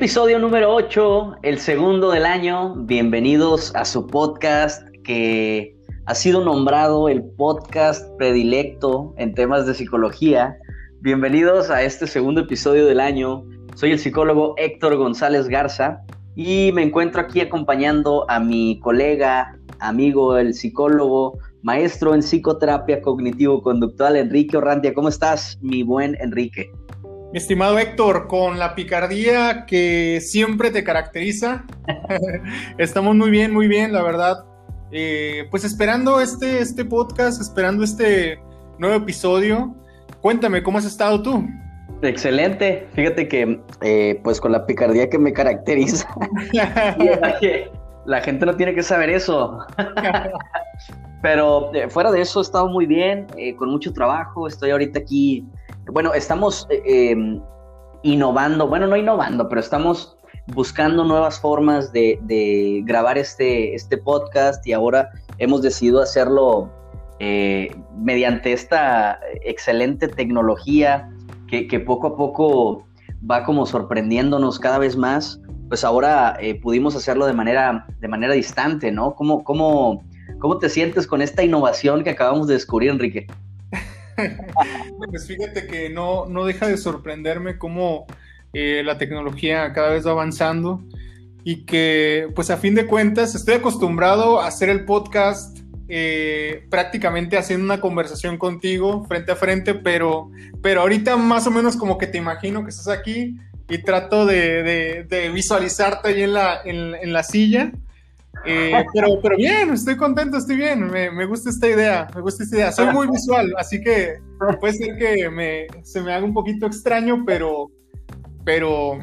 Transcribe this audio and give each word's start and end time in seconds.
Episodio 0.00 0.38
número 0.38 0.74
8, 0.74 1.40
el 1.42 1.58
segundo 1.58 2.10
del 2.10 2.24
año. 2.24 2.74
Bienvenidos 2.74 3.70
a 3.76 3.84
su 3.84 4.06
podcast 4.06 4.82
que 5.04 5.76
ha 6.06 6.14
sido 6.14 6.42
nombrado 6.42 7.10
el 7.10 7.22
podcast 7.22 8.08
predilecto 8.16 9.12
en 9.18 9.34
temas 9.34 9.66
de 9.66 9.74
psicología. 9.74 10.56
Bienvenidos 11.02 11.68
a 11.68 11.82
este 11.82 12.06
segundo 12.06 12.40
episodio 12.40 12.86
del 12.86 12.98
año. 12.98 13.44
Soy 13.74 13.92
el 13.92 13.98
psicólogo 13.98 14.54
Héctor 14.56 14.96
González 14.96 15.48
Garza 15.48 16.00
y 16.34 16.70
me 16.72 16.82
encuentro 16.82 17.20
aquí 17.20 17.42
acompañando 17.42 18.24
a 18.30 18.40
mi 18.40 18.80
colega, 18.80 19.54
amigo, 19.80 20.38
el 20.38 20.54
psicólogo, 20.54 21.38
maestro 21.62 22.14
en 22.14 22.22
psicoterapia 22.22 23.02
cognitivo-conductual, 23.02 24.16
Enrique 24.16 24.56
Orrandia. 24.56 24.94
¿Cómo 24.94 25.10
estás, 25.10 25.58
mi 25.60 25.82
buen 25.82 26.16
Enrique? 26.22 26.72
Mi 27.32 27.38
estimado 27.38 27.78
Héctor, 27.78 28.26
con 28.26 28.58
la 28.58 28.74
picardía 28.74 29.64
que 29.64 30.20
siempre 30.20 30.72
te 30.72 30.82
caracteriza, 30.82 31.64
estamos 32.78 33.14
muy 33.14 33.30
bien, 33.30 33.52
muy 33.52 33.68
bien, 33.68 33.92
la 33.92 34.02
verdad. 34.02 34.44
Eh, 34.90 35.46
pues 35.48 35.62
esperando 35.62 36.20
este, 36.20 36.58
este 36.58 36.84
podcast, 36.84 37.40
esperando 37.40 37.84
este 37.84 38.40
nuevo 38.78 38.96
episodio. 38.96 39.72
Cuéntame, 40.20 40.60
¿cómo 40.64 40.78
has 40.78 40.84
estado 40.84 41.22
tú? 41.22 41.46
Excelente. 42.02 42.88
Fíjate 42.94 43.28
que, 43.28 43.60
eh, 43.80 44.20
pues 44.24 44.40
con 44.40 44.50
la 44.50 44.66
picardía 44.66 45.08
que 45.08 45.18
me 45.18 45.32
caracteriza, 45.32 46.08
la 48.06 48.20
gente 48.22 48.44
no 48.44 48.56
tiene 48.56 48.74
que 48.74 48.82
saber 48.82 49.08
eso. 49.08 49.56
Pero 51.22 51.72
eh, 51.76 51.88
fuera 51.88 52.10
de 52.10 52.22
eso, 52.22 52.40
he 52.40 52.42
estado 52.42 52.66
muy 52.66 52.86
bien, 52.86 53.28
con 53.56 53.70
mucho 53.70 53.92
trabajo. 53.92 54.48
Estoy 54.48 54.70
ahorita 54.70 54.98
aquí 54.98 55.46
bueno, 55.92 56.14
estamos 56.14 56.66
eh, 56.70 57.10
em, 57.10 57.40
innovando, 58.02 58.68
bueno, 58.68 58.86
no 58.86 58.96
innovando, 58.96 59.48
pero 59.48 59.60
estamos 59.60 60.16
buscando 60.48 61.04
nuevas 61.04 61.38
formas 61.40 61.92
de, 61.92 62.82
grabar 62.84 63.18
este, 63.18 63.74
este 63.74 63.96
podcast 63.98 64.66
y 64.66 64.72
ahora 64.72 65.10
hemos 65.38 65.62
decidido 65.62 66.00
hacerlo 66.00 66.70
eh, 67.18 67.74
mediante 67.96 68.52
esta 68.52 69.20
excelente 69.42 70.08
tecnología 70.08 71.10
que, 71.48 71.80
poco 71.80 72.06
a 72.06 72.16
poco 72.16 72.86
va 73.28 73.44
como 73.44 73.66
sorprendiéndonos 73.66 74.58
cada 74.58 74.78
vez 74.78 74.96
más. 74.96 75.40
Pues 75.68 75.84
ahora 75.84 76.36
eh, 76.40 76.60
pudimos 76.60 76.96
hacerlo 76.96 77.26
de 77.26 77.32
manera, 77.32 77.86
de 78.00 78.08
manera 78.08 78.34
distante, 78.34 78.90
¿no? 78.90 79.14
¿Cómo, 79.14 79.44
cómo, 79.44 80.02
¿Cómo 80.38 80.58
te 80.58 80.68
sientes 80.68 81.06
con 81.06 81.22
esta 81.22 81.42
innovación 81.42 82.02
que 82.02 82.10
acabamos 82.10 82.46
de 82.46 82.54
descubrir, 82.54 82.90
Enrique? 82.90 83.26
Pues 85.10 85.26
fíjate 85.26 85.66
que 85.66 85.90
no, 85.90 86.26
no 86.26 86.44
deja 86.44 86.66
de 86.66 86.76
sorprenderme 86.76 87.58
cómo 87.58 88.06
eh, 88.52 88.82
la 88.84 88.98
tecnología 88.98 89.72
cada 89.72 89.90
vez 89.90 90.06
va 90.06 90.12
avanzando 90.12 90.82
y 91.44 91.64
que 91.64 92.28
pues 92.34 92.50
a 92.50 92.56
fin 92.56 92.74
de 92.74 92.86
cuentas 92.86 93.34
estoy 93.34 93.54
acostumbrado 93.54 94.40
a 94.40 94.46
hacer 94.46 94.68
el 94.68 94.84
podcast 94.84 95.58
eh, 95.88 96.66
prácticamente 96.70 97.36
haciendo 97.36 97.64
una 97.64 97.80
conversación 97.80 98.38
contigo 98.38 99.04
frente 99.06 99.32
a 99.32 99.36
frente, 99.36 99.74
pero, 99.74 100.30
pero 100.62 100.82
ahorita 100.82 101.16
más 101.16 101.46
o 101.46 101.50
menos 101.50 101.76
como 101.76 101.98
que 101.98 102.06
te 102.06 102.18
imagino 102.18 102.62
que 102.62 102.70
estás 102.70 102.88
aquí 102.88 103.36
y 103.68 103.78
trato 103.78 104.26
de, 104.26 105.06
visualizarte 105.32 106.08
ahí 106.08 106.22
en 106.22 106.34
la, 106.34 106.60
en 106.64 107.12
la 107.12 107.22
silla 107.22 107.72
eh, 108.44 108.84
pero, 108.94 109.20
pero 109.22 109.36
bien, 109.36 109.70
estoy 109.70 109.96
contento, 109.96 110.36
estoy 110.36 110.56
bien. 110.56 110.86
Me, 110.90 111.24
gusta 111.26 111.50
esta 111.50 111.68
idea, 111.68 112.08
me 112.14 112.20
gusta 112.20 112.44
esta 112.44 112.56
idea. 112.56 112.72
Soy 112.72 112.92
muy 112.92 113.06
visual, 113.08 113.52
así 113.58 113.80
que 113.80 114.14
puede 114.60 114.74
ser 114.74 114.96
que 114.96 115.66
se 115.82 116.00
me 116.00 116.12
haga 116.12 116.24
un 116.24 116.34
poquito 116.34 116.66
extraño, 116.66 117.24
pero, 117.26 117.70
pero 118.44 118.98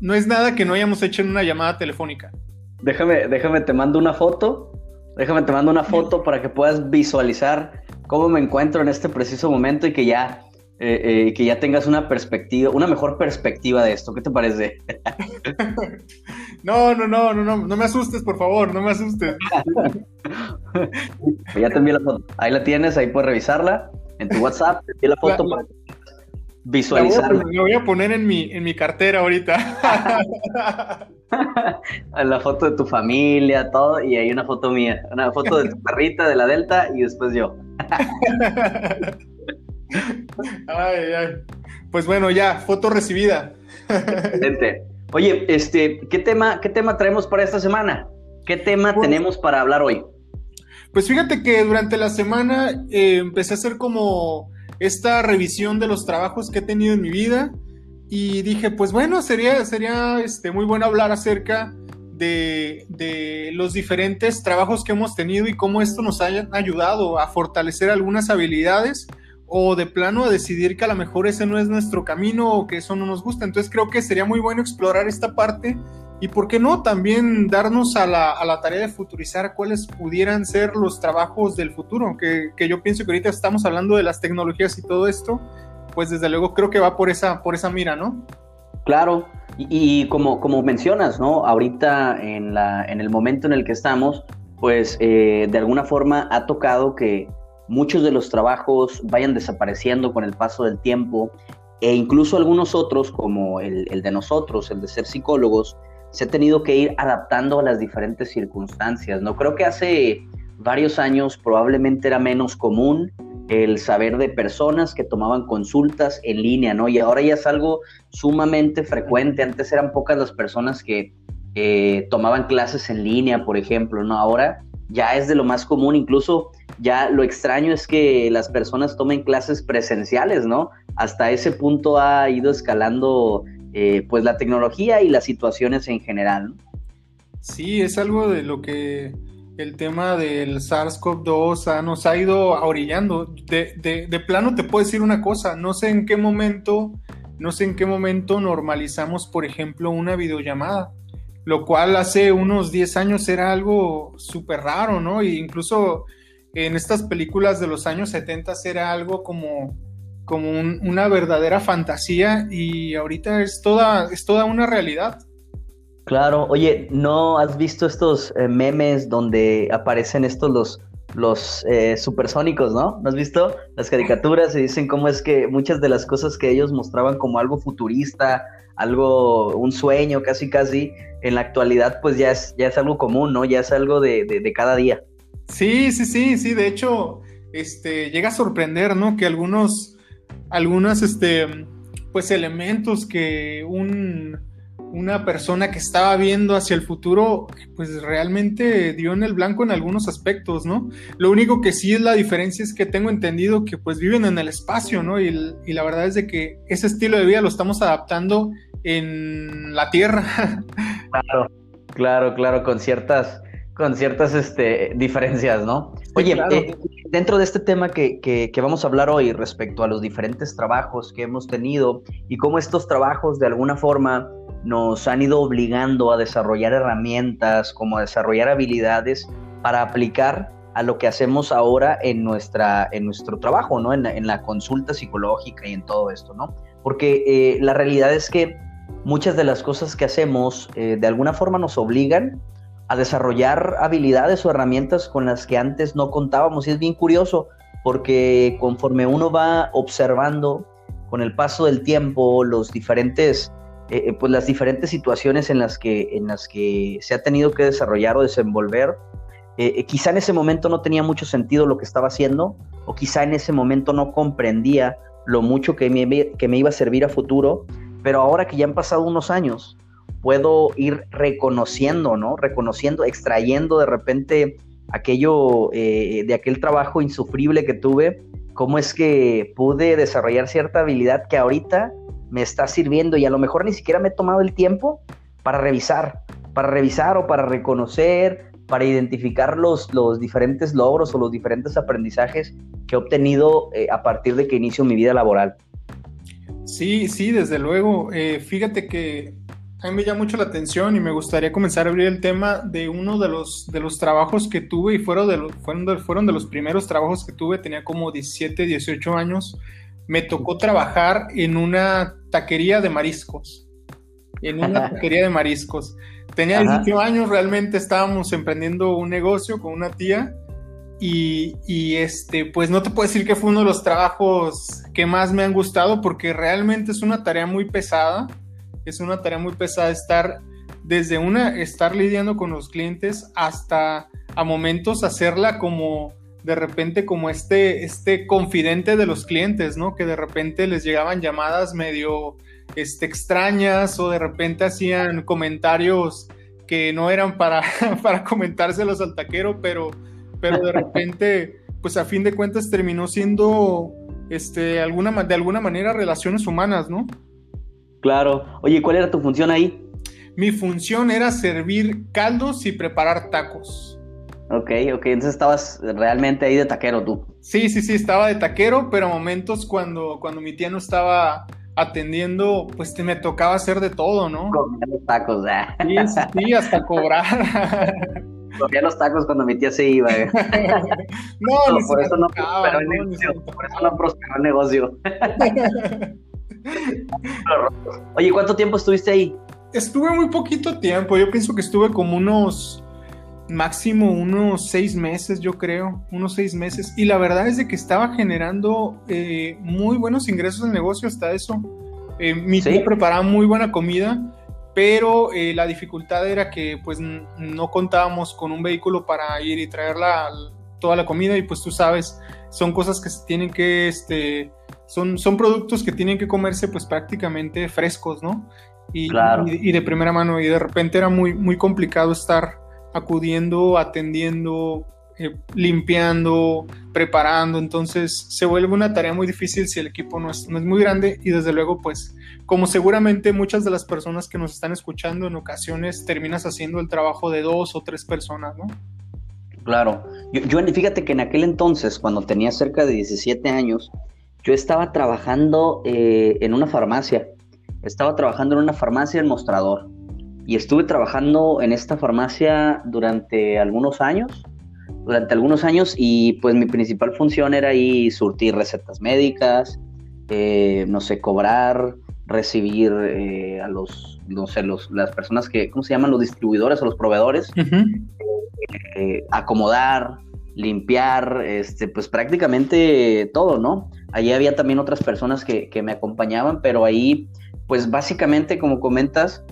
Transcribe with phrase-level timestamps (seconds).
[0.00, 2.30] no es nada que no hayamos hecho en una llamada telefónica.
[2.82, 4.72] Déjame, déjame, te mando una foto.
[5.16, 9.50] Déjame, te mando una foto para que puedas visualizar cómo me encuentro en este preciso
[9.50, 10.42] momento y que ya
[10.82, 14.14] eh, eh, que ya tengas una perspectiva, una mejor perspectiva de esto.
[14.14, 14.78] ¿Qué te parece?
[16.62, 19.36] no, no, no, no, no, no me asustes, por favor, no me asustes.
[21.54, 22.24] ya te envié la foto.
[22.38, 23.90] Ahí la tienes, ahí puedes revisarla.
[24.20, 25.66] En tu WhatsApp, te envié la foto para
[26.64, 27.42] visualizarla.
[27.52, 29.58] La voy a poner en mi, en mi cartera ahorita.
[32.24, 35.82] la foto de tu familia, todo, y hay una foto mía, una foto de tu
[35.82, 37.54] perrita, de la Delta, y después yo.
[40.68, 41.28] ay, ay.
[41.90, 43.52] Pues bueno, ya, foto recibida.
[43.88, 44.84] Excelente.
[45.12, 48.08] Oye, este, ¿qué tema, qué tema traemos para esta semana?
[48.46, 50.04] ¿Qué tema pues tenemos para hablar hoy?
[50.92, 56.06] Pues fíjate que durante la semana eh, empecé a hacer como esta revisión de los
[56.06, 57.52] trabajos que he tenido en mi vida
[58.08, 61.72] y dije, pues bueno, sería, sería este, muy bueno hablar acerca
[62.12, 67.28] de, de, los diferentes trabajos que hemos tenido y cómo esto nos haya ayudado a
[67.28, 69.06] fortalecer algunas habilidades
[69.52, 72.66] o de plano a decidir que a lo mejor ese no es nuestro camino o
[72.68, 73.44] que eso no nos gusta.
[73.44, 75.76] Entonces creo que sería muy bueno explorar esta parte
[76.20, 80.46] y, ¿por qué no?, también darnos a la, a la tarea de futurizar cuáles pudieran
[80.46, 84.20] ser los trabajos del futuro, que, que, yo pienso que ahorita estamos hablando de las
[84.20, 85.40] tecnologías y todo esto,
[85.94, 88.24] pues desde luego creo que va por esa, por esa mira, ¿no?
[88.84, 91.46] Claro, y, como, como mencionas, ¿no?
[91.46, 94.24] Ahorita en, la, en el momento en el que estamos,
[94.58, 97.28] pues eh, de alguna forma ha tocado que
[97.70, 101.30] muchos de los trabajos vayan desapareciendo con el paso del tiempo
[101.80, 105.76] e incluso algunos otros, como el, de nosotros, el de ser psicólogos,
[106.10, 109.22] se ha tenido que ir adaptando a las diferentes circunstancias.
[109.22, 110.26] No creo que hace
[110.58, 113.12] varios años probablemente era menos común
[113.48, 116.88] el saber de personas que tomaban consultas en línea, ¿no?
[116.88, 117.80] Y ahora ya es algo
[118.10, 119.44] sumamente frecuente.
[119.44, 121.14] Antes eran pocas las personas que
[121.54, 124.18] eh, tomaban clases en línea, por ejemplo, ¿no?
[124.18, 128.96] Ahora ya es de lo más común, incluso ya lo extraño es que las personas
[128.96, 130.70] tomen clases presenciales, ¿no?
[130.96, 136.54] Hasta ese punto ha ido escalando eh, pues la tecnología y las situaciones en general.
[137.40, 139.12] Sí, es algo de lo que
[139.56, 143.26] el tema del SARS-CoV-2 nos ha ido orillando.
[143.26, 146.92] De, de, de, plano te puedo decir una cosa, no sé en qué momento,
[147.38, 150.92] no sé en qué momento normalizamos, por ejemplo, una videollamada,
[151.44, 155.20] lo cual hace unos 10 años era algo súper raro, ¿no?
[155.20, 156.04] E incluso
[156.54, 159.76] en estas películas de los años 70 era algo como,
[160.24, 165.18] como una verdadera fantasía y ahorita es toda, es toda una realidad.
[166.04, 170.80] Claro, oye, ¿no has visto estos eh, memes donde aparecen estos los
[171.14, 173.00] los eh, supersónicos, ¿no?
[173.02, 174.52] ¿No has visto las caricaturas?
[174.52, 178.44] Se dicen cómo es que muchas de las cosas que ellos mostraban como algo futurista,
[178.76, 180.92] algo, un sueño casi casi,
[181.22, 183.44] en la actualidad pues ya es, ya es algo común, ¿no?
[183.44, 185.02] Ya es algo de, de, cada día.
[185.48, 187.20] Sí, sí, sí, sí, de hecho,
[187.52, 189.16] este, llega a sorprender, ¿no?
[189.16, 189.96] Que algunos,
[190.48, 191.46] algunos, este,
[192.12, 194.49] pues elementos que un
[194.92, 197.46] una persona que estaba viendo hacia el futuro,
[197.76, 200.88] pues realmente dio en el blanco en algunos aspectos, ¿no?
[201.18, 204.38] Lo único que sí es la diferencia es que tengo entendido que pues viven en
[204.38, 205.20] el espacio, ¿no?
[205.20, 205.30] Y,
[205.66, 208.50] la verdad es de que ese estilo de vida lo estamos adaptando
[208.84, 210.24] en la Tierra.
[211.10, 211.50] Claro,
[211.88, 213.42] claro, claro, con ciertas,
[213.74, 215.92] con ciertas este, diferencias, ¿no?
[216.14, 216.76] Oye, eh,
[217.10, 221.12] dentro de este tema que, que vamos a hablar hoy respecto a los diferentes trabajos
[221.12, 224.30] que hemos tenido y cómo estos trabajos de alguna forma
[224.64, 229.28] nos han ido obligando a desarrollar herramientas, como a desarrollar habilidades
[229.62, 233.92] para aplicar a lo que hacemos ahora en, nuestra, en nuestro trabajo, ¿no?
[233.92, 236.54] En, la consulta psicológica y en todo esto, ¿no?
[236.82, 238.56] Porque eh, la realidad es que
[239.04, 242.40] muchas de las cosas que hacemos eh, de alguna forma nos obligan
[242.88, 246.66] a desarrollar habilidades o herramientas con las que antes no contábamos.
[246.66, 247.48] Y es bien curioso
[247.82, 250.66] porque conforme uno va observando
[251.08, 253.52] con el paso del tiempo los diferentes
[253.90, 257.50] eh, eh, pues las diferentes situaciones en las, que, en las que se ha tenido
[257.50, 258.96] que desarrollar o desenvolver.
[259.58, 263.24] Eh, quizá en ese momento no tenía mucho sentido lo que estaba haciendo, o quizá
[263.24, 267.08] en ese momento no comprendía lo mucho que me, que me iba a servir a
[267.08, 267.66] futuro,
[268.02, 269.76] pero ahora que ya han pasado unos años,
[270.22, 272.36] puedo ir reconociendo, ¿no?
[272.36, 274.56] Reconociendo, extrayendo de repente
[274.92, 278.22] aquello de aquel trabajo insufrible que tuve,
[278.54, 281.92] cómo es que pude desarrollar cierta habilidad que ahorita
[282.30, 285.00] me está sirviendo y a lo mejor ni siquiera me he tomado el tiempo
[285.42, 286.22] para revisar,
[286.54, 292.54] para revisar o para reconocer, para identificar los, los diferentes logros o los diferentes aprendizajes
[292.86, 295.56] que he obtenido eh, a partir de que inicio mi vida laboral.
[296.64, 298.12] Sí, sí, desde luego.
[298.12, 299.34] Eh, fíjate que
[299.82, 302.58] a mí me llama mucho la atención y me gustaría comenzar a abrir el tema
[302.58, 305.96] de uno de los, de los trabajos que tuve y fueron de, los, fueron, de,
[305.96, 309.58] fueron de los primeros trabajos que tuve, tenía como 17, 18 años
[310.10, 313.68] me tocó trabajar en una taquería de mariscos.
[314.42, 315.96] En una taquería de mariscos.
[316.34, 320.34] Tenía 18 años, realmente estábamos emprendiendo un negocio con una tía.
[320.98, 325.32] Y, este, pues no te puedo decir que fue uno de los trabajos que más
[325.32, 328.26] me han gustado porque realmente es una tarea muy pesada.
[328.84, 330.40] Es una tarea muy pesada estar
[330.82, 337.30] desde una, estar lidiando con los clientes hasta a momentos hacerla como de repente como
[337.30, 339.94] este, este confidente de los clientes, ¿no?
[339.94, 342.36] Que de repente les llegaban llamadas medio
[342.76, 346.28] este, extrañas o de repente hacían comentarios
[346.66, 347.62] que no eran para,
[348.02, 349.90] para comentárselos al taquero, pero,
[350.40, 353.92] pero de repente, pues a fin de cuentas terminó siendo
[354.30, 357.06] este, alguna, de alguna manera relaciones humanas, ¿no?
[358.00, 358.44] Claro.
[358.62, 359.84] Oye, ¿cuál era tu función ahí?
[360.36, 363.99] Mi función era servir caldos y preparar tacos.
[364.52, 367.24] Ok, ok, entonces estabas realmente ahí de taquero tú.
[367.40, 371.46] Sí, sí, sí, estaba de taquero, pero a momentos cuando, cuando mi tía no estaba
[371.76, 374.50] atendiendo, pues te me tocaba hacer de todo, ¿no?
[374.50, 375.66] Comía los tacos, ¿eh?
[375.86, 377.24] Sí, sí, sí hasta cobrar.
[378.58, 380.10] Comía los tacos cuando mi tía se iba.
[380.10, 380.28] ¿eh?
[381.40, 384.98] no, no, por, eso no prosperó el negocio, por eso no prosperó el negocio.
[388.16, 389.36] Oye, ¿cuánto tiempo estuviste ahí?
[389.72, 392.82] Estuve muy poquito tiempo, yo pienso que estuve como unos
[393.50, 396.94] máximo unos seis meses, yo creo, unos seis meses.
[396.96, 401.32] Y la verdad es de que estaba generando eh, muy buenos ingresos el negocio hasta
[401.32, 401.60] eso.
[402.18, 402.80] Eh, mi ¿Sí?
[402.84, 404.20] preparaba muy buena comida,
[404.74, 409.66] pero eh, la dificultad era que pues no contábamos con un vehículo para ir y
[409.66, 409.96] traer
[410.78, 414.52] toda la comida y pues tú sabes, son cosas que se tienen que, este,
[414.86, 418.48] son, son productos que tienen que comerse pues prácticamente frescos, ¿no?
[418.92, 422.59] Y, y, y de primera mano y de repente era muy, muy complicado estar
[422.92, 424.86] acudiendo, atendiendo,
[425.18, 427.58] eh, limpiando, preparando.
[427.58, 430.80] Entonces se vuelve una tarea muy difícil si el equipo no es, no es, muy
[430.80, 432.14] grande y desde luego pues
[432.46, 436.88] como seguramente muchas de las personas que nos están escuchando en ocasiones terminas haciendo el
[436.88, 438.66] trabajo de dos o tres personas, ¿no?
[439.62, 440.04] Claro.
[440.32, 443.90] Yo, fíjate que en aquel entonces, cuando tenía cerca de 17 años,
[444.42, 447.28] yo estaba trabajando eh, en una farmacia.
[447.82, 449.88] Estaba trabajando en una farmacia en mostrador
[450.50, 454.42] y estuve trabajando en esta farmacia durante algunos años,
[455.04, 459.78] durante algunos años y pues mi principal función era ahí surtir recetas médicas,
[460.28, 461.94] eh, no sé, cobrar,
[462.26, 466.10] recibir eh, a los, no sé, los, las personas que, ¿cómo se llaman?
[466.10, 467.52] Los distribuidores o los proveedores,
[468.96, 470.18] eh, acomodar,
[470.56, 473.88] limpiar, este, pues prácticamente todo, ¿no?
[474.10, 477.28] Allí había también otras personas que, que me acompañaban, pero ahí,
[477.68, 479.44] pues básicamente, como comentas,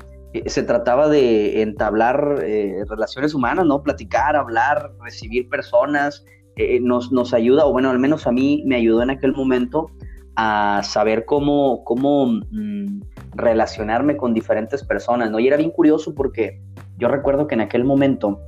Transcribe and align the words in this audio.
se 0.46 0.62
trataba 0.62 1.08
de 1.08 1.62
entablar 1.62 2.40
eh, 2.42 2.84
relaciones 2.88 3.34
humanas, 3.34 3.66
¿no? 3.66 3.82
Platicar, 3.82 4.36
hablar, 4.36 4.92
recibir 5.02 5.48
personas, 5.48 6.24
eh, 6.56 6.80
nos, 6.80 7.10
nos 7.12 7.32
ayuda, 7.32 7.64
o 7.66 7.72
bueno, 7.72 7.90
al 7.90 7.98
menos 7.98 8.26
a 8.26 8.32
mí 8.32 8.62
me 8.66 8.76
ayudó 8.76 9.02
en 9.02 9.10
aquel 9.10 9.32
momento 9.32 9.90
a 10.36 10.82
saber 10.84 11.24
cómo, 11.24 11.82
cómo 11.84 12.26
mm, 12.26 13.00
relacionarme 13.34 14.16
con 14.16 14.34
diferentes 14.34 14.84
personas, 14.84 15.30
¿no? 15.30 15.38
Y 15.40 15.48
era 15.48 15.56
bien 15.56 15.70
curioso 15.70 16.14
porque 16.14 16.60
yo 16.98 17.08
recuerdo 17.08 17.46
que 17.46 17.54
en 17.54 17.62
aquel 17.62 17.84
momento, 17.84 18.40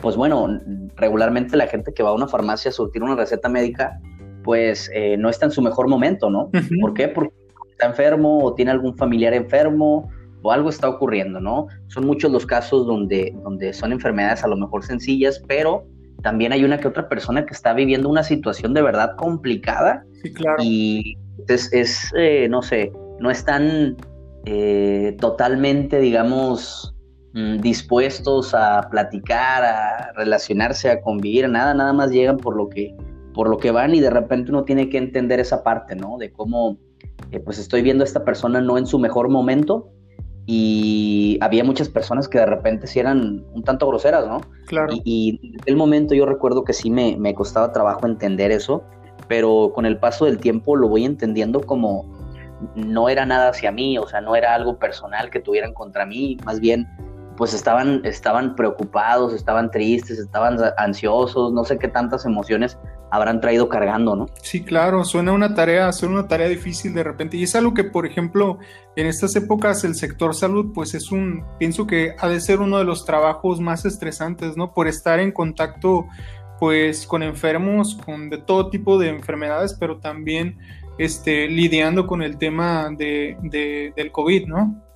pues 0.00 0.16
bueno, 0.16 0.60
regularmente 0.96 1.56
la 1.56 1.66
gente 1.66 1.92
que 1.92 2.02
va 2.02 2.10
a 2.10 2.14
una 2.14 2.28
farmacia 2.28 2.68
a 2.70 2.72
surtir 2.72 3.02
una 3.02 3.16
receta 3.16 3.48
médica, 3.48 3.98
pues 4.44 4.90
no 5.18 5.28
está 5.28 5.46
en 5.46 5.52
su 5.52 5.62
mejor 5.62 5.88
momento, 5.88 6.30
¿no? 6.30 6.50
¿Por 6.80 6.94
qué? 6.94 7.08
Porque 7.08 7.32
está 7.70 7.86
enfermo 7.86 8.44
o 8.44 8.54
tiene 8.54 8.70
algún 8.70 8.96
familiar 8.96 9.32
enfermo 9.32 10.10
o 10.42 10.52
algo 10.52 10.70
está 10.70 10.88
ocurriendo, 10.88 11.40
¿no? 11.40 11.66
Son 11.88 12.06
muchos 12.06 12.30
los 12.30 12.46
casos 12.46 12.86
donde, 12.86 13.34
donde 13.42 13.72
son 13.72 13.92
enfermedades 13.92 14.42
a 14.44 14.48
lo 14.48 14.56
mejor 14.56 14.84
sencillas, 14.84 15.42
pero 15.46 15.84
también 16.22 16.52
hay 16.52 16.64
una 16.64 16.78
que 16.78 16.88
otra 16.88 17.08
persona 17.08 17.44
que 17.46 17.54
está 17.54 17.72
viviendo 17.72 18.08
una 18.08 18.22
situación 18.22 18.74
de 18.74 18.82
verdad 18.82 19.16
complicada. 19.16 20.04
Sí, 20.22 20.32
claro. 20.32 20.62
Y 20.62 21.16
es, 21.48 21.72
es 21.72 22.12
eh, 22.16 22.48
no 22.48 22.62
sé, 22.62 22.92
no 23.18 23.30
están 23.30 23.96
eh, 24.46 25.16
totalmente, 25.20 26.00
digamos, 26.00 26.94
mm, 27.34 27.58
dispuestos 27.58 28.54
a 28.54 28.88
platicar, 28.90 29.64
a 29.64 30.12
relacionarse, 30.14 30.90
a 30.90 31.00
convivir, 31.00 31.48
nada, 31.48 31.74
nada 31.74 31.92
más 31.92 32.10
llegan 32.10 32.36
por 32.36 32.56
lo 32.56 32.68
que, 32.68 32.94
por 33.34 33.48
lo 33.48 33.58
que 33.58 33.70
van 33.70 33.94
y 33.94 34.00
de 34.00 34.10
repente 34.10 34.50
uno 34.50 34.64
tiene 34.64 34.88
que 34.88 34.98
entender 34.98 35.40
esa 35.40 35.62
parte, 35.62 35.94
¿no? 35.94 36.18
De 36.18 36.32
cómo, 36.32 36.78
eh, 37.30 37.40
pues 37.40 37.58
estoy 37.58 37.82
viendo 37.82 38.02
a 38.02 38.06
esta 38.06 38.24
persona 38.24 38.60
no 38.60 38.78
en 38.78 38.86
su 38.86 38.98
mejor 38.98 39.28
momento, 39.28 39.90
y 40.52 41.38
había 41.42 41.62
muchas 41.62 41.88
personas 41.88 42.26
que 42.26 42.40
de 42.40 42.46
repente 42.46 42.88
sí 42.88 42.98
eran 42.98 43.44
un 43.54 43.62
tanto 43.62 43.86
groseras, 43.86 44.26
¿no? 44.26 44.40
Claro. 44.66 44.94
Y, 45.04 45.38
en 45.44 45.60
el 45.66 45.76
momento 45.76 46.12
yo 46.12 46.26
recuerdo 46.26 46.64
que 46.64 46.72
sí 46.72 46.90
me, 46.90 47.16
me, 47.16 47.34
costaba 47.34 47.70
trabajo 47.70 48.04
entender 48.04 48.50
eso, 48.50 48.82
pero 49.28 49.70
con 49.72 49.86
el 49.86 49.96
paso 49.98 50.24
del 50.24 50.38
tiempo 50.38 50.74
lo 50.74 50.88
voy 50.88 51.04
entendiendo 51.04 51.60
como 51.60 52.04
no 52.74 53.08
era 53.08 53.24
nada 53.26 53.50
hacia 53.50 53.70
mí, 53.70 53.96
o 53.96 54.08
sea, 54.08 54.20
no 54.22 54.34
era 54.34 54.52
algo 54.56 54.76
personal 54.76 55.30
que 55.30 55.38
tuvieran 55.38 55.72
contra 55.72 56.04
mí, 56.04 56.36
más 56.44 56.58
bien 56.58 56.88
pues 57.40 57.54
estaban, 57.54 58.02
estaban 58.04 58.54
preocupados, 58.54 59.32
estaban 59.32 59.70
tristes, 59.70 60.18
estaban 60.18 60.58
ansiosos, 60.76 61.54
no 61.54 61.64
sé 61.64 61.78
qué 61.78 61.88
tantas 61.88 62.26
emociones 62.26 62.76
habrán 63.10 63.40
traído 63.40 63.70
cargando, 63.70 64.14
¿no? 64.14 64.26
Sí, 64.42 64.62
claro, 64.62 65.04
suena 65.04 65.32
una 65.32 65.54
tarea, 65.54 65.90
suena 65.92 66.16
una 66.16 66.28
tarea 66.28 66.48
difícil 66.48 66.92
de 66.92 67.02
repente. 67.02 67.38
Y 67.38 67.44
es 67.44 67.56
algo 67.56 67.72
que, 67.72 67.84
por 67.84 68.04
ejemplo, 68.04 68.58
en 68.94 69.06
estas 69.06 69.34
épocas 69.36 69.84
el 69.84 69.94
sector 69.94 70.34
salud, 70.34 70.72
pues 70.74 70.92
es 70.92 71.10
un, 71.12 71.42
pienso 71.58 71.86
que 71.86 72.14
ha 72.18 72.28
de 72.28 72.42
ser 72.42 72.60
uno 72.60 72.76
de 72.76 72.84
los 72.84 73.06
trabajos 73.06 73.58
más 73.58 73.86
estresantes, 73.86 74.58
¿no? 74.58 74.74
Por 74.74 74.86
estar 74.86 75.18
en 75.18 75.32
contacto, 75.32 76.08
pues, 76.58 77.06
con 77.06 77.22
enfermos, 77.22 77.98
con 78.04 78.28
de 78.28 78.36
todo 78.36 78.68
tipo 78.68 78.98
de 78.98 79.08
enfermedades, 79.08 79.74
pero 79.80 79.96
también, 79.96 80.58
este, 80.98 81.48
lidiando 81.48 82.06
con 82.06 82.20
el 82.20 82.36
tema 82.36 82.90
de, 82.90 83.38
de 83.40 83.94
del 83.96 84.12
COVID, 84.12 84.46
¿no? 84.46 84.89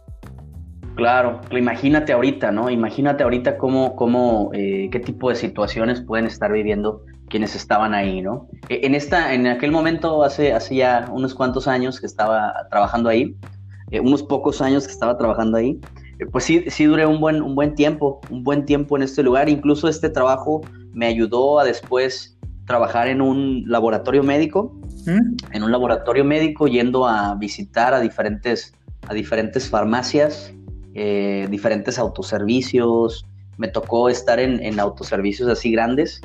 Claro, 0.94 1.40
imagínate 1.50 2.12
ahorita, 2.12 2.52
¿no? 2.52 2.70
Imagínate 2.70 3.24
ahorita 3.24 3.58
cómo, 3.58 3.96
cómo 3.96 4.50
eh, 4.54 4.88
qué 4.92 5.00
tipo 5.00 5.28
de 5.28 5.34
situaciones 5.34 6.00
pueden 6.00 6.26
estar 6.26 6.52
viviendo 6.52 7.02
quienes 7.28 7.56
estaban 7.56 7.94
ahí, 7.94 8.22
¿no? 8.22 8.48
E, 8.68 8.86
en 8.86 8.94
esta, 8.94 9.34
en 9.34 9.48
aquel 9.48 9.72
momento, 9.72 10.22
hace, 10.22 10.52
hace 10.52 10.76
ya 10.76 11.08
unos 11.10 11.34
cuantos 11.34 11.66
años 11.66 11.98
que 11.98 12.06
estaba 12.06 12.54
trabajando 12.70 13.08
ahí, 13.08 13.36
eh, 13.90 13.98
unos 13.98 14.22
pocos 14.22 14.60
años 14.60 14.86
que 14.86 14.92
estaba 14.92 15.18
trabajando 15.18 15.56
ahí, 15.58 15.80
eh, 16.20 16.26
pues 16.30 16.44
sí, 16.44 16.64
sí 16.68 16.84
duré 16.84 17.06
un 17.06 17.20
buen, 17.20 17.42
un 17.42 17.56
buen 17.56 17.74
tiempo, 17.74 18.20
un 18.30 18.44
buen 18.44 18.64
tiempo 18.64 18.96
en 18.96 19.02
este 19.02 19.24
lugar. 19.24 19.48
Incluso 19.48 19.88
este 19.88 20.10
trabajo 20.10 20.60
me 20.92 21.06
ayudó 21.06 21.58
a 21.58 21.64
después 21.64 22.38
trabajar 22.66 23.08
en 23.08 23.20
un 23.20 23.64
laboratorio 23.66 24.22
médico, 24.22 24.78
¿Mm? 25.06 25.36
en 25.52 25.62
un 25.64 25.72
laboratorio 25.72 26.24
médico 26.24 26.68
yendo 26.68 27.04
a 27.08 27.34
visitar 27.34 27.94
a 27.94 28.00
diferentes, 28.00 28.74
a 29.08 29.12
diferentes 29.12 29.68
farmacias 29.68 30.54
eh, 30.94 31.46
diferentes 31.50 31.98
autoservicios, 31.98 33.24
me 33.56 33.68
tocó 33.68 34.08
estar 34.08 34.40
en, 34.40 34.80
autoservicios 34.80 35.48
así 35.48 35.72
grandes, 35.72 36.20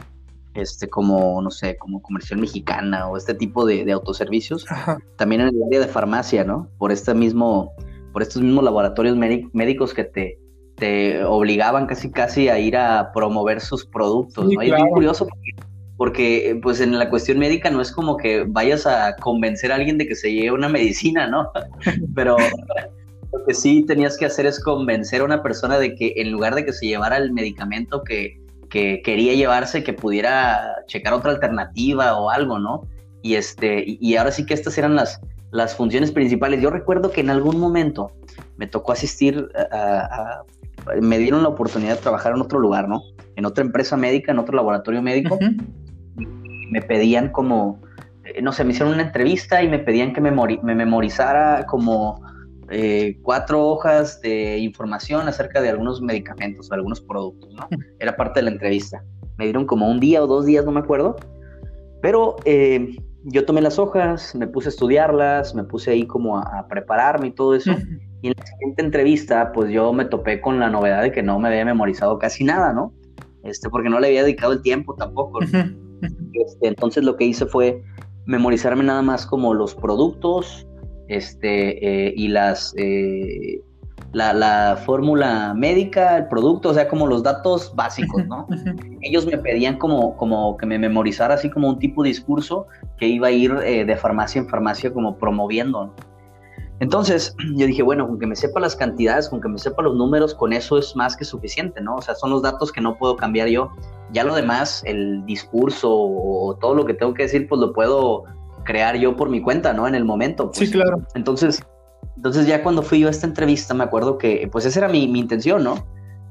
este, 0.56 0.90
como, 0.90 1.42
no 1.42 1.52
sé, 1.52 1.78
como 1.78 2.02
Comercial 2.02 2.40
Mexicana 2.40 3.08
o 3.08 3.18
este 3.18 3.34
tipo 3.34 3.66
de, 3.66 3.92
autoservicios, 3.92 4.66
también 5.18 5.42
en 5.42 5.50
el 5.50 5.64
área 5.64 5.80
de 5.82 5.88
farmacia, 5.88 6.44
¿no? 6.44 6.70
Por 6.78 6.92
este 6.92 7.14
mismo, 7.14 7.72
por 8.14 8.22
estos 8.22 8.42
mismos 8.42 8.64
laboratorios 8.64 9.16
médicos 9.18 9.94
que 9.94 10.04
te, 10.04 10.40
te 10.76 11.24
obligaban 11.24 11.86
casi 11.86 12.12
casi 12.12 12.50
a 12.50 12.58
ir 12.58 12.78
a 12.78 13.12
promover 13.14 13.62
sus 13.62 13.86
productos, 13.86 14.46
¿no? 14.46 14.64
Y 14.64 14.72
es 14.72 14.80
muy 14.80 14.90
curioso 14.90 15.28
porque, 16.00 16.58
pues 16.64 16.80
en 16.80 16.98
la 16.98 17.10
cuestión 17.10 17.40
médica 17.40 17.70
no 17.70 17.82
es 17.82 17.92
como 17.92 18.16
que 18.16 18.46
vayas 18.48 18.88
a 18.88 19.18
convencer 19.18 19.70
a 19.74 19.76
alguien 19.76 19.98
de 19.98 20.08
que 20.08 20.16
se 20.16 20.32
lleve 20.32 20.54
una 20.54 20.70
medicina, 20.70 21.28
¿no? 21.28 21.52
Pero 22.16 22.38
lo 23.32 23.46
que 23.46 23.54
sí 23.54 23.86
tenías 23.86 24.18
que 24.18 24.26
hacer 24.26 24.46
es 24.46 24.60
convencer 24.60 25.22
a 25.22 25.26
una 25.26 25.44
persona 25.44 25.78
de 25.78 25.96
que 25.96 26.14
en 26.18 26.32
lugar 26.32 26.56
de 26.56 26.66
que 26.66 26.74
se 26.74 26.88
llevara 26.88 27.18
el 27.18 27.32
medicamento 27.32 28.04
que, 28.04 28.40
quería 28.70 29.34
llevarse, 29.34 29.84
que 29.84 29.94
pudiera 29.94 30.84
checar 30.86 31.14
otra 31.14 31.32
alternativa 31.32 32.16
o 32.18 32.30
algo, 32.30 32.60
¿no? 32.60 32.84
Y, 33.24 33.34
este, 33.34 33.84
y, 33.86 34.16
ahora 34.16 34.32
sí 34.32 34.46
que 34.46 34.54
estas 34.54 34.78
eran 34.78 34.96
las, 34.96 35.20
las 35.52 35.76
funciones 35.76 36.12
principales. 36.12 36.62
Yo 36.62 36.70
recuerdo 36.70 37.12
que 37.12 37.22
en 37.22 37.32
algún 37.32 37.60
momento 37.60 38.12
me 38.58 38.68
tocó 38.68 38.92
asistir 38.92 39.50
a, 39.72 40.44
me 41.02 41.18
dieron 41.18 41.42
la 41.42 41.50
oportunidad 41.50 41.96
de 41.96 42.02
trabajar 42.02 42.34
en 42.34 42.42
otro 42.42 42.60
lugar, 42.60 42.88
¿no? 42.88 43.02
En 43.36 43.46
otra 43.46 43.64
empresa 43.64 43.98
médica, 43.98 44.32
en 44.32 44.40
otro 44.40 44.56
laboratorio 44.56 45.02
médico. 45.02 45.40
Me 46.70 46.84
pedían 46.84 47.30
como, 47.30 47.82
eh, 48.24 48.40
no 48.44 48.52
sé, 48.52 48.64
me 48.64 48.72
hicieron 48.72 48.94
una 48.94 49.02
entrevista 49.02 49.64
y 49.64 49.68
me 49.68 49.80
pedían 49.80 50.14
que 50.14 50.22
me 50.22 50.32
memorizara 50.76 51.66
como 51.66 52.22
eh, 52.72 53.20
cuatro 53.24 53.66
hojas 53.66 54.22
de 54.22 54.58
información 54.60 55.28
acerca 55.28 55.62
de 55.62 55.70
algunos 55.70 56.02
medicamentos 56.02 56.70
o 56.70 56.74
algunos 56.74 57.02
productos, 57.02 57.54
¿no? 57.54 57.68
Era 58.00 58.16
parte 58.16 58.40
de 58.40 58.44
la 58.46 58.52
entrevista. 58.52 59.04
Me 59.38 59.46
dieron 59.46 59.66
como 59.66 59.90
un 59.90 60.00
día 60.00 60.24
o 60.24 60.28
dos 60.28 60.46
días, 60.46 60.66
no 60.66 60.72
me 60.72 60.82
acuerdo, 60.82 61.16
pero 62.02 62.36
eh, 62.46 62.96
yo 63.24 63.46
tomé 63.46 63.62
las 63.62 63.80
hojas, 63.80 64.36
me 64.36 64.48
puse 64.48 64.70
a 64.70 64.72
estudiarlas, 64.72 65.56
me 65.56 65.64
puse 65.64 65.92
ahí 65.92 66.06
como 66.06 66.38
a, 66.38 66.68
prepararme 66.68 67.28
y 67.28 67.32
todo 67.32 67.56
eso. 67.56 67.72
Y 68.22 68.28
en 68.28 68.34
la 68.38 68.46
siguiente 68.46 68.82
entrevista, 68.84 69.52
pues 69.54 69.72
yo 69.72 69.94
me 69.94 70.06
topé 70.06 70.42
con 70.42 70.60
la 70.60 70.70
novedad 70.70 71.02
de 71.02 71.12
que 71.12 71.24
no 71.24 71.40
me 71.40 71.48
había 71.48 71.66
memorizado 71.66 72.20
casi 72.20 72.44
nada, 72.44 72.74
¿no? 72.74 72.94
Este, 73.44 73.70
porque 73.70 73.90
no 73.90 74.00
le 74.00 74.08
había 74.08 74.24
dedicado 74.24 74.54
el 74.54 74.62
tiempo 74.62 74.96
tampoco. 74.96 75.40
Este, 75.42 76.68
entonces 76.68 77.04
lo 77.04 77.16
que 77.16 77.26
hice 77.26 77.46
fue 77.46 77.82
memorizarme 78.26 78.84
nada 78.84 79.02
más 79.02 79.26
como 79.26 79.54
los 79.54 79.76
productos, 79.76 80.68
este, 81.10 82.08
eh, 82.08 82.14
y 82.16 82.30
las, 82.30 82.74
eh, 82.78 83.62
la, 84.14 84.80
fórmula 84.86 85.54
médica, 85.56 86.18
el 86.18 86.28
producto, 86.28 86.70
o 86.70 86.74
sea, 86.74 86.88
como 86.88 87.08
los 87.08 87.24
datos 87.24 87.74
básicos, 87.76 88.26
¿no? 88.28 88.48
Ellos 89.02 89.26
me 89.26 89.38
pedían 89.38 89.78
como, 89.78 90.16
como 90.16 90.56
que 90.58 90.66
me 90.66 90.80
memorizara 90.80 91.34
así 91.34 91.50
como 91.50 91.68
un 91.68 91.80
tipo 91.80 92.04
de 92.04 92.10
discurso 92.10 92.68
que 92.98 93.08
iba 93.08 93.28
a 93.28 93.32
ir 93.32 93.52
eh, 93.64 93.86
de 93.86 93.98
farmacia 93.98 94.40
en 94.40 94.48
farmacia 94.48 94.94
como 94.94 95.18
promoviendo, 95.18 95.94
Entonces, 96.80 97.36
yo 97.56 97.66
dije, 97.66 97.82
bueno, 97.82 98.08
con 98.08 98.20
que 98.20 98.28
me 98.28 98.36
sepa 98.36 98.60
las 98.60 98.76
cantidades, 98.76 99.30
con 99.30 99.42
que 99.42 99.50
me 99.50 99.58
sepa 99.58 99.82
los 99.82 99.96
números, 99.96 100.36
con 100.36 100.54
eso 100.54 100.78
es 100.78 100.96
más 100.96 101.18
que 101.18 101.26
suficiente, 101.26 101.82
¿no? 101.82 101.96
O 101.96 102.02
sea, 102.04 102.14
son 102.14 102.30
los 102.30 102.44
datos 102.44 102.72
que 102.72 102.82
no 102.82 102.98
puedo 102.98 103.16
cambiar 103.16 103.48
yo. 103.48 103.72
Ya 104.12 104.24
lo 104.24 104.36
demás, 104.36 104.84
el 104.86 105.26
discurso 105.26 105.90
o 105.92 106.56
todo 106.62 106.76
lo 106.76 106.86
que 106.86 106.94
tengo 106.94 107.14
que 107.14 107.24
decir, 107.24 107.48
pues 107.48 107.60
lo 107.60 107.74
puedo 107.74 108.26
crear 108.70 108.96
yo 108.98 109.16
por 109.16 109.30
mi 109.30 109.42
cuenta, 109.42 109.74
¿no? 109.74 109.88
En 109.88 109.96
el 109.96 110.06
momento. 110.06 110.52
sí, 110.54 110.60
pues. 110.60 110.72
claro. 110.72 111.02
Entonces, 111.16 111.60
entonces 112.18 112.46
ya 112.46 112.62
cuando 112.62 112.84
fui 112.84 113.00
yo 113.00 113.08
a 113.08 113.12
esta 113.12 113.26
entrevista, 113.26 113.74
me 113.74 113.84
acuerdo 113.84 114.20
que 114.20 114.48
pues 114.52 114.64
esa 114.66 114.82
era 114.82 114.88
mi, 114.88 115.06
intención, 115.06 115.64
¿no? 115.64 115.88